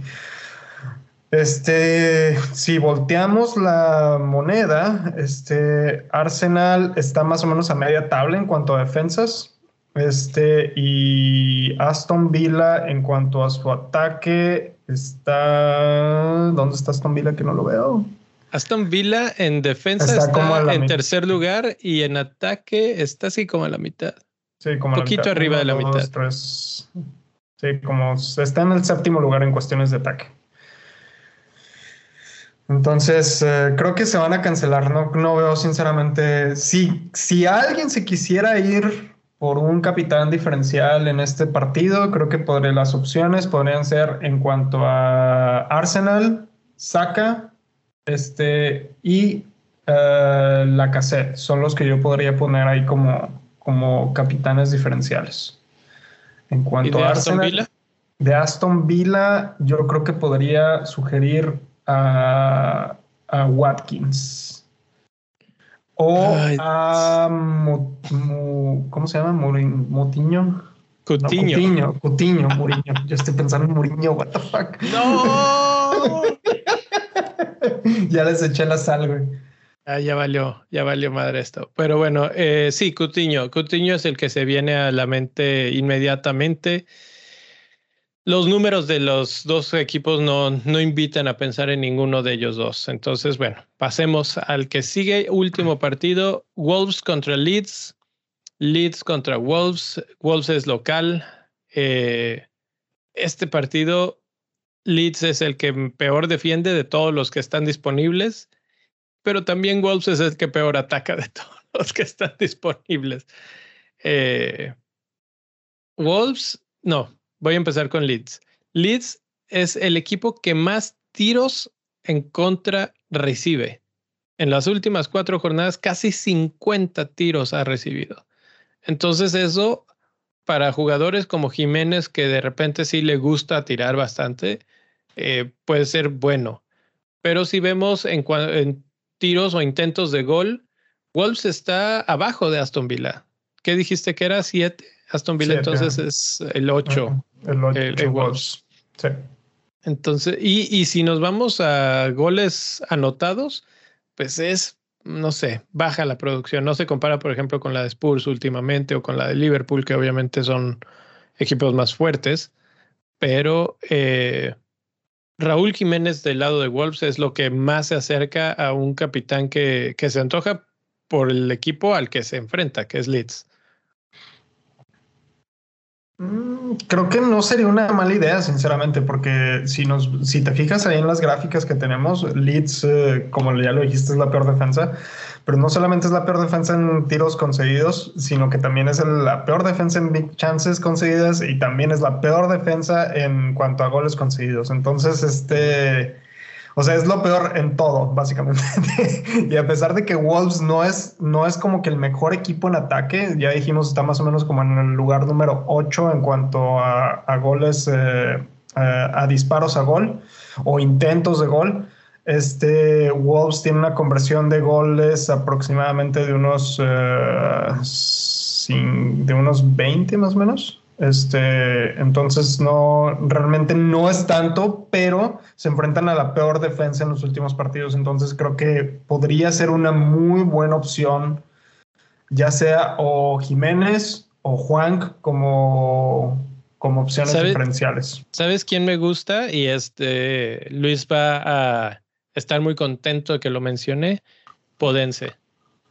Este, 1.31 2.37
si 2.53 2.77
volteamos 2.77 3.57
la 3.57 4.19
moneda, 4.21 5.13
este, 5.17 6.05
Arsenal 6.11 6.93
está 6.95 7.23
más 7.23 7.43
o 7.43 7.47
menos 7.47 7.69
a 7.69 7.75
media 7.75 8.09
tabla 8.09 8.37
en 8.37 8.45
cuanto 8.45 8.75
a 8.75 8.79
defensas. 8.79 9.54
Este, 9.95 10.73
y 10.75 11.73
Aston 11.79 12.29
Villa 12.29 12.87
en 12.87 13.01
cuanto 13.01 13.43
a 13.43 13.49
su 13.49 13.71
ataque 13.71 14.75
está. 14.87 16.51
¿Dónde 16.53 16.75
está 16.75 16.91
Aston 16.91 17.15
Villa 17.15 17.33
que 17.33 17.45
no 17.45 17.53
lo 17.53 17.63
veo? 17.63 18.05
Aston 18.51 18.89
Villa 18.89 19.33
en 19.37 19.61
defensa 19.61 20.17
está, 20.17 20.73
en 20.73 20.85
tercer 20.85 21.25
lugar 21.25 21.77
y 21.79 22.03
en 22.03 22.17
ataque 22.17 23.01
está 23.01 23.27
así 23.27 23.47
como 23.47 23.63
a 23.65 23.69
la 23.69 23.77
mitad. 23.77 24.15
Sí, 24.59 24.77
como 24.79 24.95
un 24.95 25.01
poquito 25.01 25.31
arriba 25.31 25.57
de 25.57 25.65
la 25.65 25.75
mitad. 25.75 26.01
Sí, 26.29 27.79
como 27.83 28.13
está 28.13 28.61
en 28.61 28.73
el 28.73 28.83
séptimo 28.83 29.21
lugar 29.21 29.43
en 29.43 29.53
cuestiones 29.53 29.91
de 29.91 29.97
ataque. 29.97 30.25
Entonces, 32.67 33.41
eh, 33.41 33.75
creo 33.77 33.95
que 33.95 34.05
se 34.05 34.17
van 34.17 34.33
a 34.33 34.41
cancelar. 34.41 34.91
No, 34.91 35.11
no 35.11 35.35
veo 35.37 35.55
sinceramente. 35.55 36.55
Si, 36.57 37.09
si 37.13 37.45
alguien 37.45 37.89
se 37.89 38.03
quisiera 38.03 38.59
ir 38.59 39.14
por 39.37 39.57
un 39.57 39.81
capitán 39.81 40.29
diferencial 40.31 41.07
en 41.07 41.19
este 41.19 41.45
partido, 41.45 42.09
creo 42.11 42.29
que 42.29 42.39
podría, 42.39 42.71
las 42.71 42.95
opciones 42.95 43.47
podrían 43.47 43.83
ser 43.83 44.19
en 44.21 44.39
cuanto 44.39 44.85
a 44.85 45.61
Arsenal, 45.67 46.47
Saka 46.77 47.51
este, 48.05 48.93
y 49.03 49.45
uh, 49.87 50.65
la 50.65 50.89
cassette. 50.91 51.35
Son 51.35 51.61
los 51.61 51.75
que 51.75 51.87
yo 51.87 51.99
podría 52.01 52.35
poner 52.35 52.67
ahí 52.67 52.85
como, 52.85 53.29
como 53.59 54.13
capitanes 54.13 54.71
diferenciales. 54.71 55.59
En 56.49 56.63
cuanto 56.63 57.03
a 57.03 57.09
Aston 57.09 57.39
Villa? 57.39 57.67
De 58.19 58.33
Aston 58.33 58.87
Villa, 58.87 59.55
yo 59.59 59.85
creo 59.87 60.03
que 60.03 60.13
podría 60.13 60.85
sugerir 60.85 61.59
a, 61.87 62.95
a 63.27 63.45
Watkins. 63.47 64.64
O 65.95 66.35
a 66.59 67.29
¿cómo 68.89 69.07
se 69.07 69.17
llama? 69.17 69.31
Motiño. 69.33 70.63
Cutiño. 71.05 71.93
Cutiño, 71.99 72.49
Muriño. 72.49 72.93
Yo 73.05 73.15
estoy 73.15 73.33
pensando 73.33 73.67
en 73.67 73.73
Muriño, 73.73 74.11
what 74.13 74.27
the 74.27 74.39
fuck. 74.39 74.81
No. 74.91 76.23
ya 78.09 78.23
les 78.23 78.41
eché 78.41 78.65
la 78.65 78.77
sal, 78.77 79.07
güey. 79.07 79.21
Ah, 79.85 79.99
ya 79.99 80.15
valió, 80.15 80.65
ya 80.71 80.83
valió 80.83 81.11
madre 81.11 81.39
esto. 81.39 81.71
Pero 81.75 81.97
bueno, 81.99 82.31
eh, 82.33 82.69
sí, 82.71 82.93
Cutiño. 82.93 83.51
Cutiño 83.51 83.95
es 83.95 84.05
el 84.05 84.17
que 84.17 84.29
se 84.29 84.43
viene 84.43 84.75
a 84.75 84.91
la 84.91 85.05
mente 85.05 85.69
inmediatamente. 85.69 86.87
Los 88.27 88.47
números 88.47 88.87
de 88.87 88.99
los 88.99 89.43
dos 89.43 89.71
equipos 89.75 90.19
no, 90.19 90.49
no 90.49 90.81
invitan 90.81 91.27
a 91.27 91.37
pensar 91.37 91.69
en 91.69 91.81
ninguno 91.81 92.23
de 92.23 92.33
ellos 92.33 92.55
dos. 92.55 92.87
Entonces, 92.87 93.37
bueno, 93.37 93.63
pasemos 93.77 94.39
al 94.39 94.67
que 94.67 94.81
sigue. 94.81 95.27
Último 95.29 95.77
partido, 95.77 96.43
Wolves 96.55 97.01
contra 97.01 97.37
Leeds. 97.37 97.95
Leeds 98.57 99.03
contra 99.03 99.37
Wolves. 99.37 100.03
Wolves 100.21 100.49
es 100.49 100.65
local. 100.65 101.23
Eh, 101.75 102.47
este 103.13 103.45
partido, 103.45 104.19
Leeds 104.85 105.21
es 105.21 105.41
el 105.41 105.55
que 105.55 105.71
peor 105.95 106.27
defiende 106.27 106.73
de 106.73 106.83
todos 106.83 107.13
los 107.13 107.29
que 107.29 107.39
están 107.39 107.65
disponibles, 107.65 108.49
pero 109.21 109.45
también 109.45 109.83
Wolves 109.83 110.07
es 110.07 110.19
el 110.19 110.35
que 110.35 110.47
peor 110.47 110.77
ataca 110.77 111.15
de 111.15 111.29
todos 111.29 111.61
los 111.73 111.93
que 111.93 112.01
están 112.01 112.33
disponibles. 112.39 113.27
Eh, 113.99 114.73
Wolves, 115.97 116.65
no, 116.81 117.15
Voy 117.45 117.53
a 117.53 117.57
empezar 117.57 117.89
con 117.89 118.07
Leeds. 118.07 118.41
Leeds 118.73 119.21
es 119.49 119.75
el 119.75 119.97
equipo 119.97 120.33
que 120.33 120.55
más 120.55 120.97
tiros 121.11 121.71
en 122.03 122.23
contra 122.23 122.95
recibe. 123.11 123.83
En 124.39 124.49
las 124.49 124.65
últimas 124.65 125.07
cuatro 125.07 125.39
jornadas, 125.39 125.77
casi 125.77 126.11
50 126.11 127.05
tiros 127.13 127.53
ha 127.53 127.63
recibido. 127.63 128.25
Entonces 128.81 129.35
eso, 129.35 129.85
para 130.43 130.71
jugadores 130.71 131.27
como 131.27 131.51
Jiménez, 131.51 132.09
que 132.09 132.27
de 132.27 132.41
repente 132.41 132.83
sí 132.83 133.03
le 133.03 133.17
gusta 133.17 133.63
tirar 133.63 133.95
bastante, 133.95 134.65
eh, 135.15 135.51
puede 135.65 135.85
ser 135.85 136.09
bueno. 136.09 136.63
Pero 137.21 137.45
si 137.45 137.59
vemos 137.59 138.05
en, 138.05 138.25
en 138.27 138.83
tiros 139.19 139.53
o 139.53 139.61
intentos 139.61 140.11
de 140.11 140.23
gol, 140.23 140.65
Wolves 141.13 141.45
está 141.45 141.99
abajo 142.01 142.49
de 142.49 142.57
Aston 142.57 142.87
Villa. 142.87 143.27
¿Qué 143.61 143.75
dijiste 143.75 144.15
que 144.15 144.25
era? 144.25 144.41
¿Siete? 144.41 144.94
Aston 145.09 145.37
Villa 145.37 145.55
entonces 145.55 145.97
es 145.97 146.43
el 146.53 146.69
8. 146.69 147.25
el 147.47 147.63
8 147.63 148.11
Sí. 148.97 149.09
Entonces, 149.83 150.37
y, 150.39 150.67
y 150.75 150.85
si 150.85 151.03
nos 151.03 151.19
vamos 151.19 151.61
a 151.61 152.09
goles 152.09 152.81
anotados, 152.89 153.65
pues 154.15 154.39
es, 154.39 154.79
no 155.03 155.31
sé, 155.31 155.61
baja 155.73 156.05
la 156.05 156.17
producción. 156.17 156.65
No 156.65 156.73
se 156.73 156.87
compara, 156.87 157.19
por 157.19 157.31
ejemplo, 157.31 157.59
con 157.59 157.73
la 157.73 157.81
de 157.81 157.89
Spurs 157.89 158.25
últimamente 158.25 158.95
o 158.95 159.03
con 159.03 159.17
la 159.17 159.27
de 159.27 159.35
Liverpool, 159.35 159.85
que 159.85 159.93
obviamente 159.93 160.43
son 160.43 160.79
equipos 161.37 161.73
más 161.73 161.93
fuertes, 161.93 162.51
pero 163.19 163.77
eh, 163.89 164.55
Raúl 165.37 165.73
Jiménez 165.73 166.23
del 166.23 166.39
lado 166.39 166.61
de 166.61 166.67
Wolves 166.67 167.03
es 167.03 167.19
lo 167.19 167.33
que 167.33 167.49
más 167.49 167.87
se 167.87 167.95
acerca 167.95 168.53
a 168.53 168.73
un 168.73 168.95
capitán 168.95 169.49
que, 169.49 169.95
que 169.97 170.09
se 170.09 170.19
antoja 170.19 170.65
por 171.07 171.29
el 171.29 171.51
equipo 171.51 171.93
al 171.93 172.09
que 172.09 172.23
se 172.23 172.37
enfrenta, 172.37 172.87
que 172.87 172.99
es 172.99 173.07
Leeds. 173.07 173.47
Mm, 176.17 176.75
creo 176.87 177.09
que 177.09 177.19
no 177.19 177.41
sería 177.41 177.67
una 177.67 177.91
mala 177.91 178.13
idea, 178.13 178.41
sinceramente, 178.41 179.01
porque 179.01 179.63
si 179.67 179.85
nos, 179.85 180.09
si 180.23 180.41
te 180.41 180.51
fijas 180.51 180.85
ahí 180.87 180.97
en 180.97 181.07
las 181.07 181.19
gráficas 181.19 181.65
que 181.65 181.75
tenemos, 181.75 182.23
Leeds, 182.35 182.85
eh, 182.85 183.27
como 183.31 183.53
ya 183.61 183.73
lo 183.73 183.81
dijiste, 183.81 184.13
es 184.13 184.17
la 184.17 184.31
peor 184.31 184.45
defensa, 184.49 184.93
pero 185.43 185.57
no 185.57 185.67
solamente 185.67 186.07
es 186.07 186.13
la 186.13 186.23
peor 186.25 186.39
defensa 186.39 186.73
en 186.73 187.07
tiros 187.09 187.35
concedidos, 187.35 188.13
sino 188.17 188.49
que 188.49 188.57
también 188.57 188.87
es 188.87 189.03
la 189.05 189.43
peor 189.43 189.63
defensa 189.65 189.99
en 189.99 190.13
big 190.13 190.35
chances 190.37 190.79
concedidas 190.79 191.41
y 191.41 191.59
también 191.59 191.91
es 191.91 191.99
la 191.99 192.21
peor 192.21 192.47
defensa 192.47 193.13
en 193.13 193.53
cuanto 193.53 193.83
a 193.83 193.87
goles 193.89 194.15
concedidos. 194.15 194.71
Entonces, 194.71 195.21
este 195.21 196.15
o 196.77 196.83
sea, 196.83 196.95
es 196.95 197.07
lo 197.07 197.23
peor 197.23 197.53
en 197.55 197.77
todo, 197.77 198.07
básicamente. 198.07 198.61
y 199.49 199.55
a 199.55 199.65
pesar 199.65 199.93
de 199.93 200.03
que 200.03 200.15
Wolves 200.15 200.61
no 200.61 200.83
es, 200.83 201.15
no 201.21 201.47
es 201.47 201.57
como 201.57 201.81
que 201.81 201.89
el 201.89 201.95
mejor 201.95 202.33
equipo 202.33 202.67
en 202.67 202.75
ataque, 202.75 203.33
ya 203.37 203.51
dijimos, 203.51 203.87
está 203.87 204.03
más 204.03 204.19
o 204.19 204.25
menos 204.25 204.43
como 204.43 204.61
en 204.61 204.77
el 204.77 204.93
lugar 204.93 205.25
número 205.25 205.63
8 205.67 206.11
en 206.11 206.21
cuanto 206.21 206.79
a, 206.79 207.37
goles, 207.41 207.89
eh, 207.91 208.45
a, 208.75 209.25
disparos 209.27 209.77
a 209.77 209.83
gol 209.83 210.19
o 210.65 210.79
intentos 210.79 211.39
de 211.39 211.47
gol. 211.47 211.87
Este 212.25 213.09
Wolves 213.09 213.61
tiene 213.61 213.79
una 213.79 213.93
conversión 213.93 214.49
de 214.49 214.59
goles 214.59 215.29
aproximadamente 215.29 216.25
de 216.25 216.33
unos, 216.33 216.81
eh, 216.83 217.67
de 218.67 219.33
unos 219.33 219.75
20 219.77 220.17
más 220.17 220.35
o 220.35 220.39
menos. 220.39 220.81
Este, 220.97 221.99
entonces 221.99 222.61
no, 222.61 223.17
realmente 223.27 223.75
no 223.75 224.09
es 224.09 224.25
tanto, 224.27 224.87
pero 224.91 225.41
se 225.55 225.67
enfrentan 225.67 226.07
a 226.07 226.15
la 226.15 226.33
peor 226.33 226.59
defensa 226.59 227.03
en 227.03 227.09
los 227.09 227.23
últimos 227.23 227.53
partidos. 227.53 227.95
Entonces 227.95 228.33
creo 228.33 228.55
que 228.55 228.83
podría 229.07 229.51
ser 229.51 229.69
una 229.69 229.91
muy 229.91 230.43
buena 230.43 230.75
opción, 230.75 231.43
ya 232.29 232.49
sea 232.51 232.95
o 232.97 233.39
Jiménez 233.39 234.29
o 234.41 234.55
Juan 234.55 235.15
como, 235.21 236.41
como 236.77 237.01
opciones 237.01 237.33
diferenciales. 237.43 238.25
¿Sabes 238.31 238.63
quién 238.63 238.85
me 238.85 238.95
gusta? 238.95 239.51
Y 239.51 239.65
este 239.67 240.67
Luis 240.69 241.07
va 241.11 241.41
a 241.87 242.01
estar 242.35 242.61
muy 242.61 242.75
contento 242.75 243.33
de 243.33 243.39
que 243.39 243.49
lo 243.49 243.59
mencione. 243.59 244.23
Podense. 244.77 245.33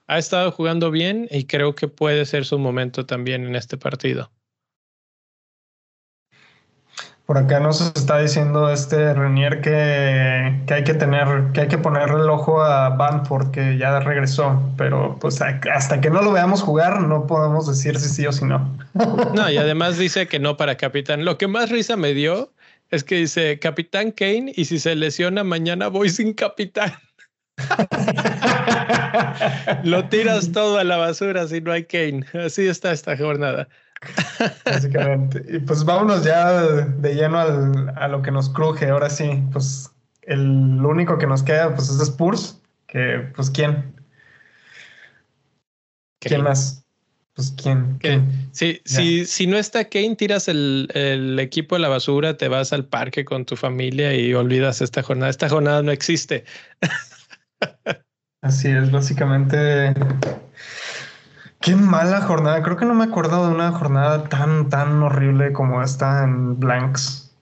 Ha 0.07 0.19
estado 0.19 0.51
jugando 0.51 0.91
bien 0.91 1.29
y 1.31 1.45
creo 1.45 1.75
que 1.75 1.89
puede 1.89 2.25
ser 2.27 2.45
su 2.45 2.59
momento 2.59 3.07
también 3.07 3.45
en 3.47 3.57
este 3.57 3.77
partido. 3.77 4.31
Por 7.27 7.39
acá 7.39 7.59
nos 7.59 7.81
está 7.81 8.19
diciendo 8.19 8.71
este 8.71 9.15
Renier 9.15 9.63
que, 9.63 10.61
que, 10.67 10.75
hay 10.75 10.85
que 10.85 10.93
tener, 10.93 11.27
que 11.55 11.63
hay 11.63 11.69
que 11.69 11.79
ponerle 11.79 12.23
el 12.23 12.29
ojo 12.29 12.63
a 12.63 12.91
Banford, 12.91 13.51
que 13.51 13.79
ya 13.79 13.99
regresó, 14.01 14.63
pero 14.77 15.17
pues 15.21 15.41
hasta 15.41 16.03
que 16.03 16.11
no 16.11 16.21
lo 16.21 16.33
veamos 16.33 16.61
jugar 16.61 17.01
no 17.01 17.27
podemos 17.27 17.67
decir 17.67 17.99
si 17.99 18.11
sí 18.11 18.27
o 18.27 18.33
si 18.33 18.45
no. 18.45 18.77
No, 19.35 19.51
y 19.51 19.57
además 19.57 19.97
dice 19.97 20.29
que 20.29 20.39
no 20.39 20.59
para 20.59 20.77
capitán. 20.77 21.25
Lo 21.25 21.39
que 21.39 21.49
más 21.49 21.71
risa 21.71 21.97
me 21.97 22.13
dio 22.13 22.53
es 22.91 23.05
que 23.05 23.17
dice 23.17 23.59
capitán 23.59 24.13
Kane 24.13 24.53
y 24.55 24.67
si 24.67 24.79
se 24.79 24.95
lesiona 24.95 25.45
mañana 25.45 25.89
voy 25.89 26.11
sin 26.11 26.35
capitán. 26.35 26.93
lo 29.85 30.05
tiras 30.09 30.53
todo 30.53 30.77
a 30.77 30.85
la 30.85 30.99
basura 30.99 31.49
si 31.49 31.63
no 31.63 31.73
hay 31.73 31.85
Kane. 31.85 32.27
Así 32.35 32.67
está 32.67 32.93
esta 32.93 33.17
jornada. 33.17 33.67
Básicamente. 34.65 35.45
Y 35.49 35.59
pues 35.61 35.85
vámonos 35.85 36.25
ya 36.25 36.63
de 36.63 37.15
lleno 37.15 37.39
a 37.39 38.09
lo 38.09 38.23
que 38.23 38.31
nos 38.31 38.51
cruje. 38.51 38.89
Ahora 38.89 39.11
sí, 39.11 39.43
pues 39.53 39.91
el 40.23 40.85
único 40.85 41.19
que 41.19 41.27
nos 41.27 41.43
queda 41.43 41.75
pues 41.75 41.89
es 41.91 42.01
Spurs, 42.01 42.61
que 42.87 43.31
pues 43.35 43.51
quién. 43.51 43.95
¿Quién 46.21 46.43
más? 46.43 46.85
Pues 47.35 47.53
quién. 47.61 47.99
Sí, 48.53 48.81
si, 48.85 49.27
si 49.27 49.47
no 49.47 49.57
está 49.57 49.89
Kane, 49.89 50.15
tiras 50.15 50.47
el, 50.47 50.89
el, 50.95 51.39
equipo 51.41 51.75
a 51.75 51.81
la 51.81 51.89
basura, 51.89 52.37
te 52.37 52.47
vas 52.47 52.73
al 52.73 52.87
parque 52.87 53.25
con 53.25 53.45
tu 53.45 53.57
familia 53.57 54.15
y 54.15 54.33
olvidas 54.35 54.81
esta 54.81 55.03
jornada. 55.03 55.31
Esta 55.31 55.49
jornada 55.49 55.83
no 55.83 55.91
existe. 55.91 56.45
Así 58.41 58.69
es, 58.69 58.91
básicamente. 58.91 59.95
Qué 61.65 61.75
mala 61.77 62.21
jornada. 62.21 62.63
Creo 62.63 62.77
que 62.77 62.85
no 62.85 62.93
me 62.93 63.05
acuerdo 63.05 63.47
de 63.47 63.55
una 63.55 63.73
jornada 63.73 64.25
tan, 64.25 64.69
tan 64.69 65.03
horrible 65.03 65.55
como 65.55 65.83
esta 65.83 66.23
en 66.23 66.61
Blanks. 66.61 67.35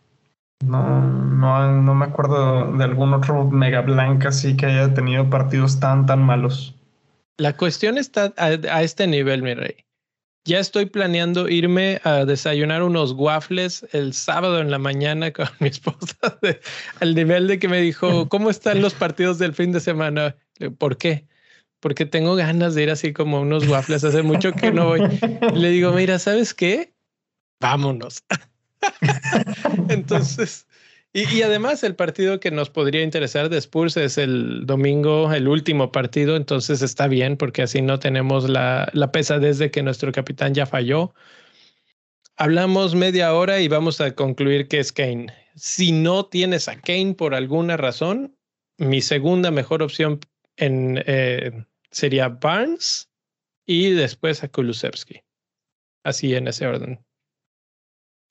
No, 0.64 1.00
no, 1.02 1.82
no 1.82 1.94
me 1.96 2.04
acuerdo 2.04 2.70
de 2.76 2.84
algún 2.84 3.14
otro 3.14 3.50
mega 3.50 3.80
blank 3.80 4.26
así 4.26 4.56
que 4.56 4.66
haya 4.66 4.94
tenido 4.94 5.28
partidos 5.28 5.80
tan, 5.80 6.06
tan 6.06 6.22
malos. 6.22 6.72
La 7.36 7.56
cuestión 7.56 7.98
está 7.98 8.32
a, 8.36 8.82
este 8.82 9.08
nivel, 9.08 9.42
mi 9.42 9.54
rey. 9.54 9.74
Ya 10.44 10.60
estoy 10.60 10.86
planeando 10.86 11.48
irme 11.48 12.00
a 12.04 12.24
desayunar 12.24 12.84
unos 12.84 13.14
waffles 13.14 13.84
el 13.90 14.12
sábado 14.12 14.60
en 14.60 14.70
la 14.70 14.78
mañana 14.78 15.32
con 15.32 15.48
mi 15.58 15.66
esposa, 15.66 16.38
al 17.00 17.14
nivel 17.16 17.48
de 17.48 17.58
que 17.58 17.66
me 17.66 17.80
dijo, 17.80 18.28
¿cómo 18.28 18.50
están 18.50 18.82
los 18.82 18.94
partidos 18.94 19.40
del 19.40 19.52
fin 19.52 19.72
de 19.72 19.80
semana? 19.80 20.36
¿Por 20.78 20.96
qué? 20.96 21.26
Porque 21.82 22.06
tengo 22.06 22.36
ganas 22.36 22.76
de 22.76 22.84
ir 22.84 22.90
así 22.90 23.12
como 23.12 23.40
unos 23.40 23.66
waffles. 23.66 24.04
Hace 24.04 24.22
mucho 24.22 24.52
que 24.52 24.70
no 24.70 24.86
voy. 24.86 25.00
Le 25.54 25.70
digo, 25.70 25.90
mira, 25.90 26.20
¿sabes 26.20 26.54
qué? 26.54 26.94
Vámonos. 27.60 28.22
Entonces, 29.88 30.68
y, 31.12 31.42
además 31.42 31.82
el 31.82 31.96
partido 31.96 32.38
que 32.38 32.52
nos 32.52 32.70
podría 32.70 33.02
interesar 33.02 33.48
de 33.48 33.58
Spurs 33.58 33.96
es 33.96 34.16
el 34.16 34.64
domingo, 34.64 35.32
el 35.32 35.48
último 35.48 35.92
partido, 35.92 36.36
entonces 36.36 36.80
está 36.80 37.06
bien 37.06 37.36
porque 37.36 37.62
así 37.62 37.82
no 37.82 37.98
tenemos 37.98 38.48
la, 38.48 38.88
la 38.94 39.12
pesadez 39.12 39.58
de 39.58 39.70
que 39.70 39.82
nuestro 39.82 40.10
capitán 40.10 40.54
ya 40.54 40.64
falló. 40.64 41.12
Hablamos 42.36 42.94
media 42.94 43.34
hora 43.34 43.60
y 43.60 43.68
vamos 43.68 44.00
a 44.00 44.14
concluir 44.14 44.68
que 44.68 44.78
es 44.78 44.90
Kane. 44.90 45.26
Si 45.54 45.92
no 45.92 46.26
tienes 46.26 46.68
a 46.68 46.80
Kane 46.80 47.14
por 47.14 47.34
alguna 47.34 47.76
razón, 47.76 48.34
mi 48.78 49.02
segunda 49.02 49.50
mejor 49.50 49.82
opción 49.82 50.18
en, 50.56 51.02
eh, 51.06 51.64
sería 51.92 52.28
Barnes 52.28 53.08
y 53.66 53.92
después 53.92 54.42
a 54.42 54.48
Kulusevski. 54.48 55.22
Así 56.04 56.34
en 56.34 56.48
ese 56.48 56.66
orden. 56.66 57.00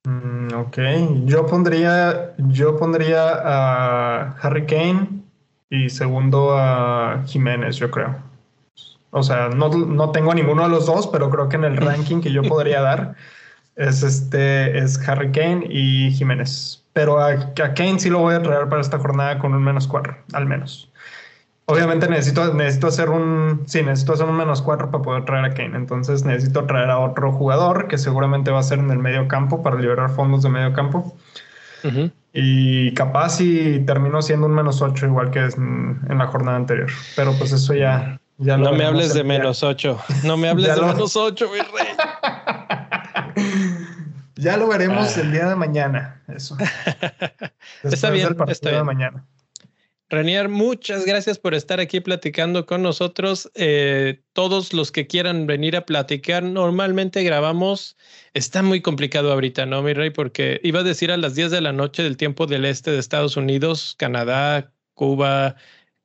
Mm, 0.03 0.53
ok, 0.55 0.77
yo 1.25 1.45
pondría, 1.45 2.35
yo 2.37 2.77
pondría 2.77 3.29
a 3.43 4.37
Harry 4.41 4.65
Kane 4.65 5.07
y 5.69 5.89
segundo 5.89 6.57
a 6.57 7.23
Jiménez, 7.27 7.77
yo 7.77 7.89
creo. 7.89 8.15
O 9.11 9.23
sea, 9.23 9.49
no, 9.49 9.69
no 9.69 10.11
tengo 10.11 10.33
ninguno 10.33 10.63
de 10.63 10.69
los 10.69 10.85
dos, 10.85 11.07
pero 11.07 11.29
creo 11.29 11.49
que 11.49 11.57
en 11.57 11.65
el 11.65 11.77
ranking 11.77 12.21
que 12.21 12.31
yo 12.31 12.41
podría 12.41 12.81
dar 12.81 13.15
es 13.75 14.03
este 14.03 14.77
es 14.77 14.97
Harry 15.07 15.31
Kane 15.31 15.65
y 15.69 16.11
Jiménez. 16.11 16.83
Pero 16.93 17.19
a, 17.19 17.29
a 17.29 17.73
Kane 17.73 17.99
sí 17.99 18.09
lo 18.09 18.19
voy 18.19 18.35
a 18.35 18.41
traer 18.41 18.67
para 18.67 18.81
esta 18.81 18.99
jornada 18.99 19.39
con 19.39 19.53
un 19.53 19.63
menos 19.63 19.87
cuatro, 19.87 20.17
al 20.33 20.45
menos. 20.45 20.91
Obviamente 21.71 22.07
necesito, 22.07 22.53
necesito 22.53 22.87
hacer 22.87 23.09
un. 23.09 23.63
Sí, 23.65 23.81
necesito 23.83 24.13
hacer 24.13 24.25
un 24.25 24.37
menos 24.37 24.61
cuatro 24.61 24.91
para 24.91 25.03
poder 25.03 25.25
traer 25.25 25.45
a 25.45 25.53
Kane. 25.53 25.75
Entonces 25.75 26.23
necesito 26.25 26.65
traer 26.65 26.89
a 26.89 26.99
otro 26.99 27.31
jugador 27.31 27.87
que 27.87 27.97
seguramente 27.97 28.51
va 28.51 28.59
a 28.59 28.63
ser 28.63 28.79
en 28.79 28.91
el 28.91 28.99
medio 28.99 29.27
campo 29.27 29.63
para 29.63 29.77
liberar 29.77 30.09
fondos 30.09 30.43
de 30.43 30.49
medio 30.49 30.73
campo. 30.73 31.15
Y 32.33 32.93
capaz 32.93 33.37
si 33.37 33.79
termino 33.85 34.21
siendo 34.21 34.45
un 34.47 34.53
menos 34.53 34.81
ocho, 34.81 35.05
igual 35.05 35.31
que 35.31 35.39
en, 35.39 35.99
la 36.07 36.27
jornada 36.27 36.57
anterior. 36.57 36.89
Pero 37.15 37.33
pues 37.33 37.51
eso 37.51 37.73
ya. 37.73 38.19
ya 38.37 38.57
no 38.57 38.71
me 38.73 38.85
hables 38.85 39.13
de 39.13 39.23
menos 39.23 39.63
ocho. 39.63 39.99
No 40.23 40.37
me 40.37 40.49
hables 40.49 40.75
de 40.75 40.81
menos 40.81 41.15
ocho, 41.15 41.49
mi 41.49 41.59
rey. 41.59 41.87
ya 44.35 44.57
lo 44.57 44.67
veremos 44.67 45.17
ah. 45.17 45.21
el 45.21 45.31
día 45.31 45.47
de 45.47 45.55
mañana. 45.55 46.21
Eso. 46.27 46.57
está 47.83 48.09
bien. 48.09 48.35
está 48.47 48.69
bien. 48.69 48.79
de 48.79 48.85
mañana. 48.85 49.25
Renier, 50.11 50.49
muchas 50.49 51.05
gracias 51.05 51.39
por 51.39 51.53
estar 51.53 51.79
aquí 51.79 52.01
platicando 52.01 52.65
con 52.65 52.81
nosotros. 52.81 53.49
Eh, 53.55 54.21
todos 54.33 54.73
los 54.73 54.91
que 54.91 55.07
quieran 55.07 55.47
venir 55.47 55.77
a 55.77 55.85
platicar, 55.85 56.43
normalmente 56.43 57.23
grabamos. 57.23 57.95
Está 58.33 58.61
muy 58.61 58.81
complicado 58.81 59.31
ahorita, 59.31 59.65
¿no, 59.65 59.81
mi 59.81 59.93
rey? 59.93 60.09
Porque 60.09 60.59
iba 60.63 60.81
a 60.81 60.83
decir 60.83 61.13
a 61.13 61.17
las 61.17 61.35
10 61.35 61.51
de 61.51 61.61
la 61.61 61.71
noche 61.71 62.03
del 62.03 62.17
tiempo 62.17 62.45
del 62.45 62.65
este 62.65 62.91
de 62.91 62.99
Estados 62.99 63.37
Unidos, 63.37 63.95
Canadá, 63.97 64.73
Cuba, 64.95 65.55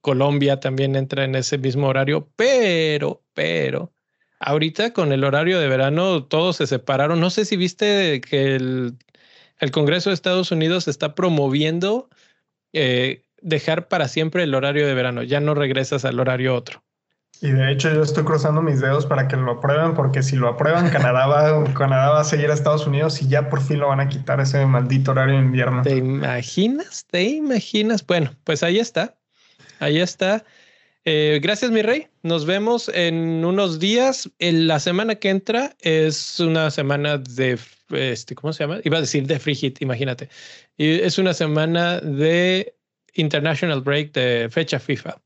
Colombia 0.03 0.61
también 0.61 0.95
entra 0.95 1.25
en 1.25 1.35
ese 1.35 1.59
mismo 1.59 1.88
horario, 1.88 2.31
pero, 2.37 3.25
pero, 3.35 3.92
ahorita 4.38 4.92
con 4.92 5.12
el 5.12 5.25
horario 5.25 5.59
de 5.59 5.66
verano 5.66 6.25
todos 6.27 6.59
se 6.59 6.69
separaron. 6.69 7.19
No 7.19 7.31
sé 7.31 7.45
si 7.45 7.57
viste 7.57 8.21
que 8.21 8.55
el, 8.55 8.97
Congreso 9.73 10.11
de 10.11 10.14
Estados 10.14 10.53
Unidos 10.53 10.87
está 10.87 11.16
promoviendo. 11.16 12.09
Eh, 12.73 13.25
dejar 13.46 13.88
para 13.88 14.09
siempre 14.09 14.42
el 14.42 14.54
horario 14.54 14.87
de 14.87 14.94
verano, 14.94 15.22
ya 15.22 15.40
no 15.40 15.54
regresas 15.54 16.04
al 16.04 16.18
horario 16.18 16.54
otro. 16.54 16.82
Y 17.40 17.50
de 17.50 17.70
hecho 17.70 17.92
yo 17.92 18.02
estoy 18.02 18.24
cruzando 18.24 18.62
mis 18.62 18.80
dedos 18.80 19.06
para 19.06 19.28
que 19.28 19.37
lo 19.37 19.52
aprueben, 19.52 19.94
porque 19.94 20.22
si 20.22 20.37
lo 20.37 20.48
aprueban, 20.48 20.90
Canadá 20.90 21.26
va, 21.26 21.64
Canadá 21.74 22.11
va 22.11 22.20
a 22.20 22.24
seguir 22.24 22.50
a 22.50 22.54
Estados 22.54 22.87
Unidos 22.87 23.20
y 23.22 23.28
ya 23.28 23.48
por 23.48 23.62
fin 23.62 23.78
lo 23.78 23.88
van 23.88 24.00
a 24.00 24.09
quitar 24.09 24.40
ese 24.40 24.64
maldito 24.66 25.12
horario 25.12 25.35
de 25.35 25.42
invierno. 25.42 25.82
¿Te 25.82 25.96
imaginas? 25.96 27.06
¿Te 27.11 27.22
imaginas? 27.22 28.04
Bueno, 28.06 28.35
pues 28.44 28.62
ahí 28.62 28.78
está. 28.78 29.16
Ahí 29.78 30.00
está. 30.00 30.44
Eh, 31.04 31.38
gracias, 31.42 31.70
mi 31.70 31.82
rey. 31.82 32.09
Nos 32.22 32.46
vemos 32.46 32.90
en 32.92 33.44
unos 33.44 33.78
días. 33.78 34.30
En 34.38 34.66
la 34.66 34.80
semana 34.80 35.16
que 35.16 35.28
entra 35.28 35.76
es 35.80 36.40
una 36.40 36.70
semana 36.70 37.18
de, 37.18 37.59
este, 37.90 38.35
¿cómo 38.35 38.52
se 38.54 38.64
llama? 38.64 38.80
Iba 38.82 38.98
a 38.98 39.02
decir 39.02 39.26
de 39.26 39.38
free 39.38 39.54
hit, 39.54 39.82
imagínate. 39.82 40.30
Y 40.78 41.00
es 41.00 41.18
una 41.18 41.35
semana 41.35 42.00
de 42.00 42.75
International 43.16 43.81
Break 43.81 44.12
de 44.12 44.48
fecha 44.50 44.79
FIFA. 44.79 45.20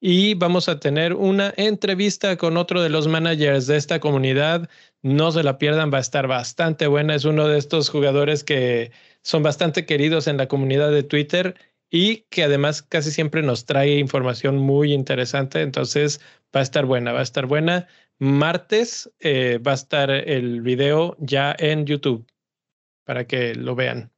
Y 0.00 0.34
vamos 0.34 0.68
a 0.68 0.78
tener 0.78 1.14
una 1.14 1.52
entrevista 1.56 2.36
con 2.36 2.56
otro 2.56 2.82
de 2.82 2.88
los 2.88 3.08
managers 3.08 3.66
de 3.66 3.76
esta 3.76 3.98
comunidad. 3.98 4.68
No 5.02 5.32
se 5.32 5.42
la 5.42 5.58
pierdan, 5.58 5.92
va 5.92 5.98
a 5.98 6.02
estar 6.02 6.28
bastante 6.28 6.86
buena. 6.86 7.16
Es 7.16 7.24
uno 7.24 7.48
de 7.48 7.58
estos 7.58 7.90
jugadores 7.90 8.44
que 8.44 8.92
son 9.22 9.42
bastante 9.42 9.86
queridos 9.86 10.28
en 10.28 10.36
la 10.36 10.46
comunidad 10.46 10.92
de 10.92 11.02
Twitter 11.02 11.56
y 11.90 12.26
que 12.30 12.44
además 12.44 12.82
casi 12.82 13.10
siempre 13.10 13.42
nos 13.42 13.64
trae 13.64 13.98
información 13.98 14.58
muy 14.58 14.92
interesante. 14.92 15.62
Entonces 15.62 16.20
va 16.54 16.60
a 16.60 16.62
estar 16.62 16.86
buena, 16.86 17.12
va 17.12 17.20
a 17.20 17.24
estar 17.24 17.46
buena. 17.46 17.88
Martes 18.20 19.10
eh, 19.18 19.58
va 19.58 19.72
a 19.72 19.74
estar 19.74 20.10
el 20.10 20.60
video 20.60 21.16
ya 21.18 21.54
en 21.58 21.86
YouTube 21.86 22.26
para 23.04 23.26
que 23.26 23.54
lo 23.54 23.74
vean. 23.74 24.12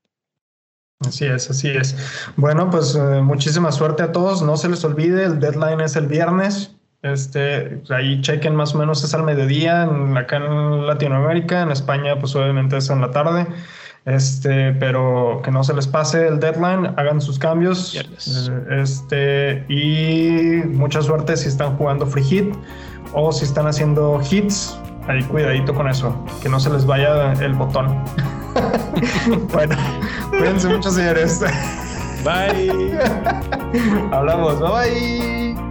Así 1.01 1.25
es, 1.25 1.49
así 1.49 1.69
es. 1.69 1.97
Bueno, 2.37 2.69
pues 2.69 2.95
eh, 2.95 3.23
muchísima 3.23 3.73
suerte 3.73 4.03
a 4.03 4.13
todos. 4.13 4.43
No 4.43 4.57
se 4.57 4.69
les 4.69 4.85
olvide, 4.85 5.25
el 5.25 5.41
deadline 5.41 5.81
es 5.81 5.97
el 5.97 6.07
viernes. 6.07 6.77
Este, 7.03 7.81
ahí 7.89 8.21
chequen 8.21 8.55
más 8.55 8.75
o 8.75 8.79
menos 8.79 9.03
es 9.03 9.15
al 9.15 9.23
mediodía, 9.23 9.85
acá 10.17 10.37
en 10.37 10.87
Latinoamérica, 10.87 11.63
en 11.63 11.71
España, 11.71 12.19
pues 12.19 12.37
obviamente 12.37 12.77
es 12.77 12.91
en 12.91 13.01
la 13.01 13.11
tarde. 13.11 13.47
Este, 14.05 14.73
pero 14.73 15.41
que 15.43 15.51
no 15.51 15.63
se 15.63 15.75
les 15.75 15.87
pase 15.87 16.27
el 16.27 16.41
deadline, 16.41 16.93
hagan 16.97 17.21
sus 17.21 17.39
cambios. 17.39 17.95
Eh, 17.95 18.83
este, 18.83 19.65
y 19.69 20.67
mucha 20.67 21.01
suerte 21.01 21.37
si 21.37 21.49
están 21.49 21.77
jugando 21.77 22.07
free 22.07 22.25
hit 22.25 22.55
o 23.15 23.33
si 23.33 23.45
están 23.45 23.67
haciendo 23.67 24.21
hits. 24.31 24.79
Ahí 25.07 25.23
cuidadito 25.25 25.75
con 25.75 25.89
eso, 25.89 26.15
que 26.43 26.49
no 26.51 26.61
se 26.61 26.71
les 26.71 26.85
vaya 26.85 27.33
el 27.33 27.55
botón. 27.55 28.05
bueno, 29.53 29.77
cuídense 30.31 30.69
mucho, 30.69 30.91
señores. 30.91 31.41
Bye. 32.25 32.99
Hablamos. 34.13 34.61
Bye 34.61 35.55
bye. 35.55 35.70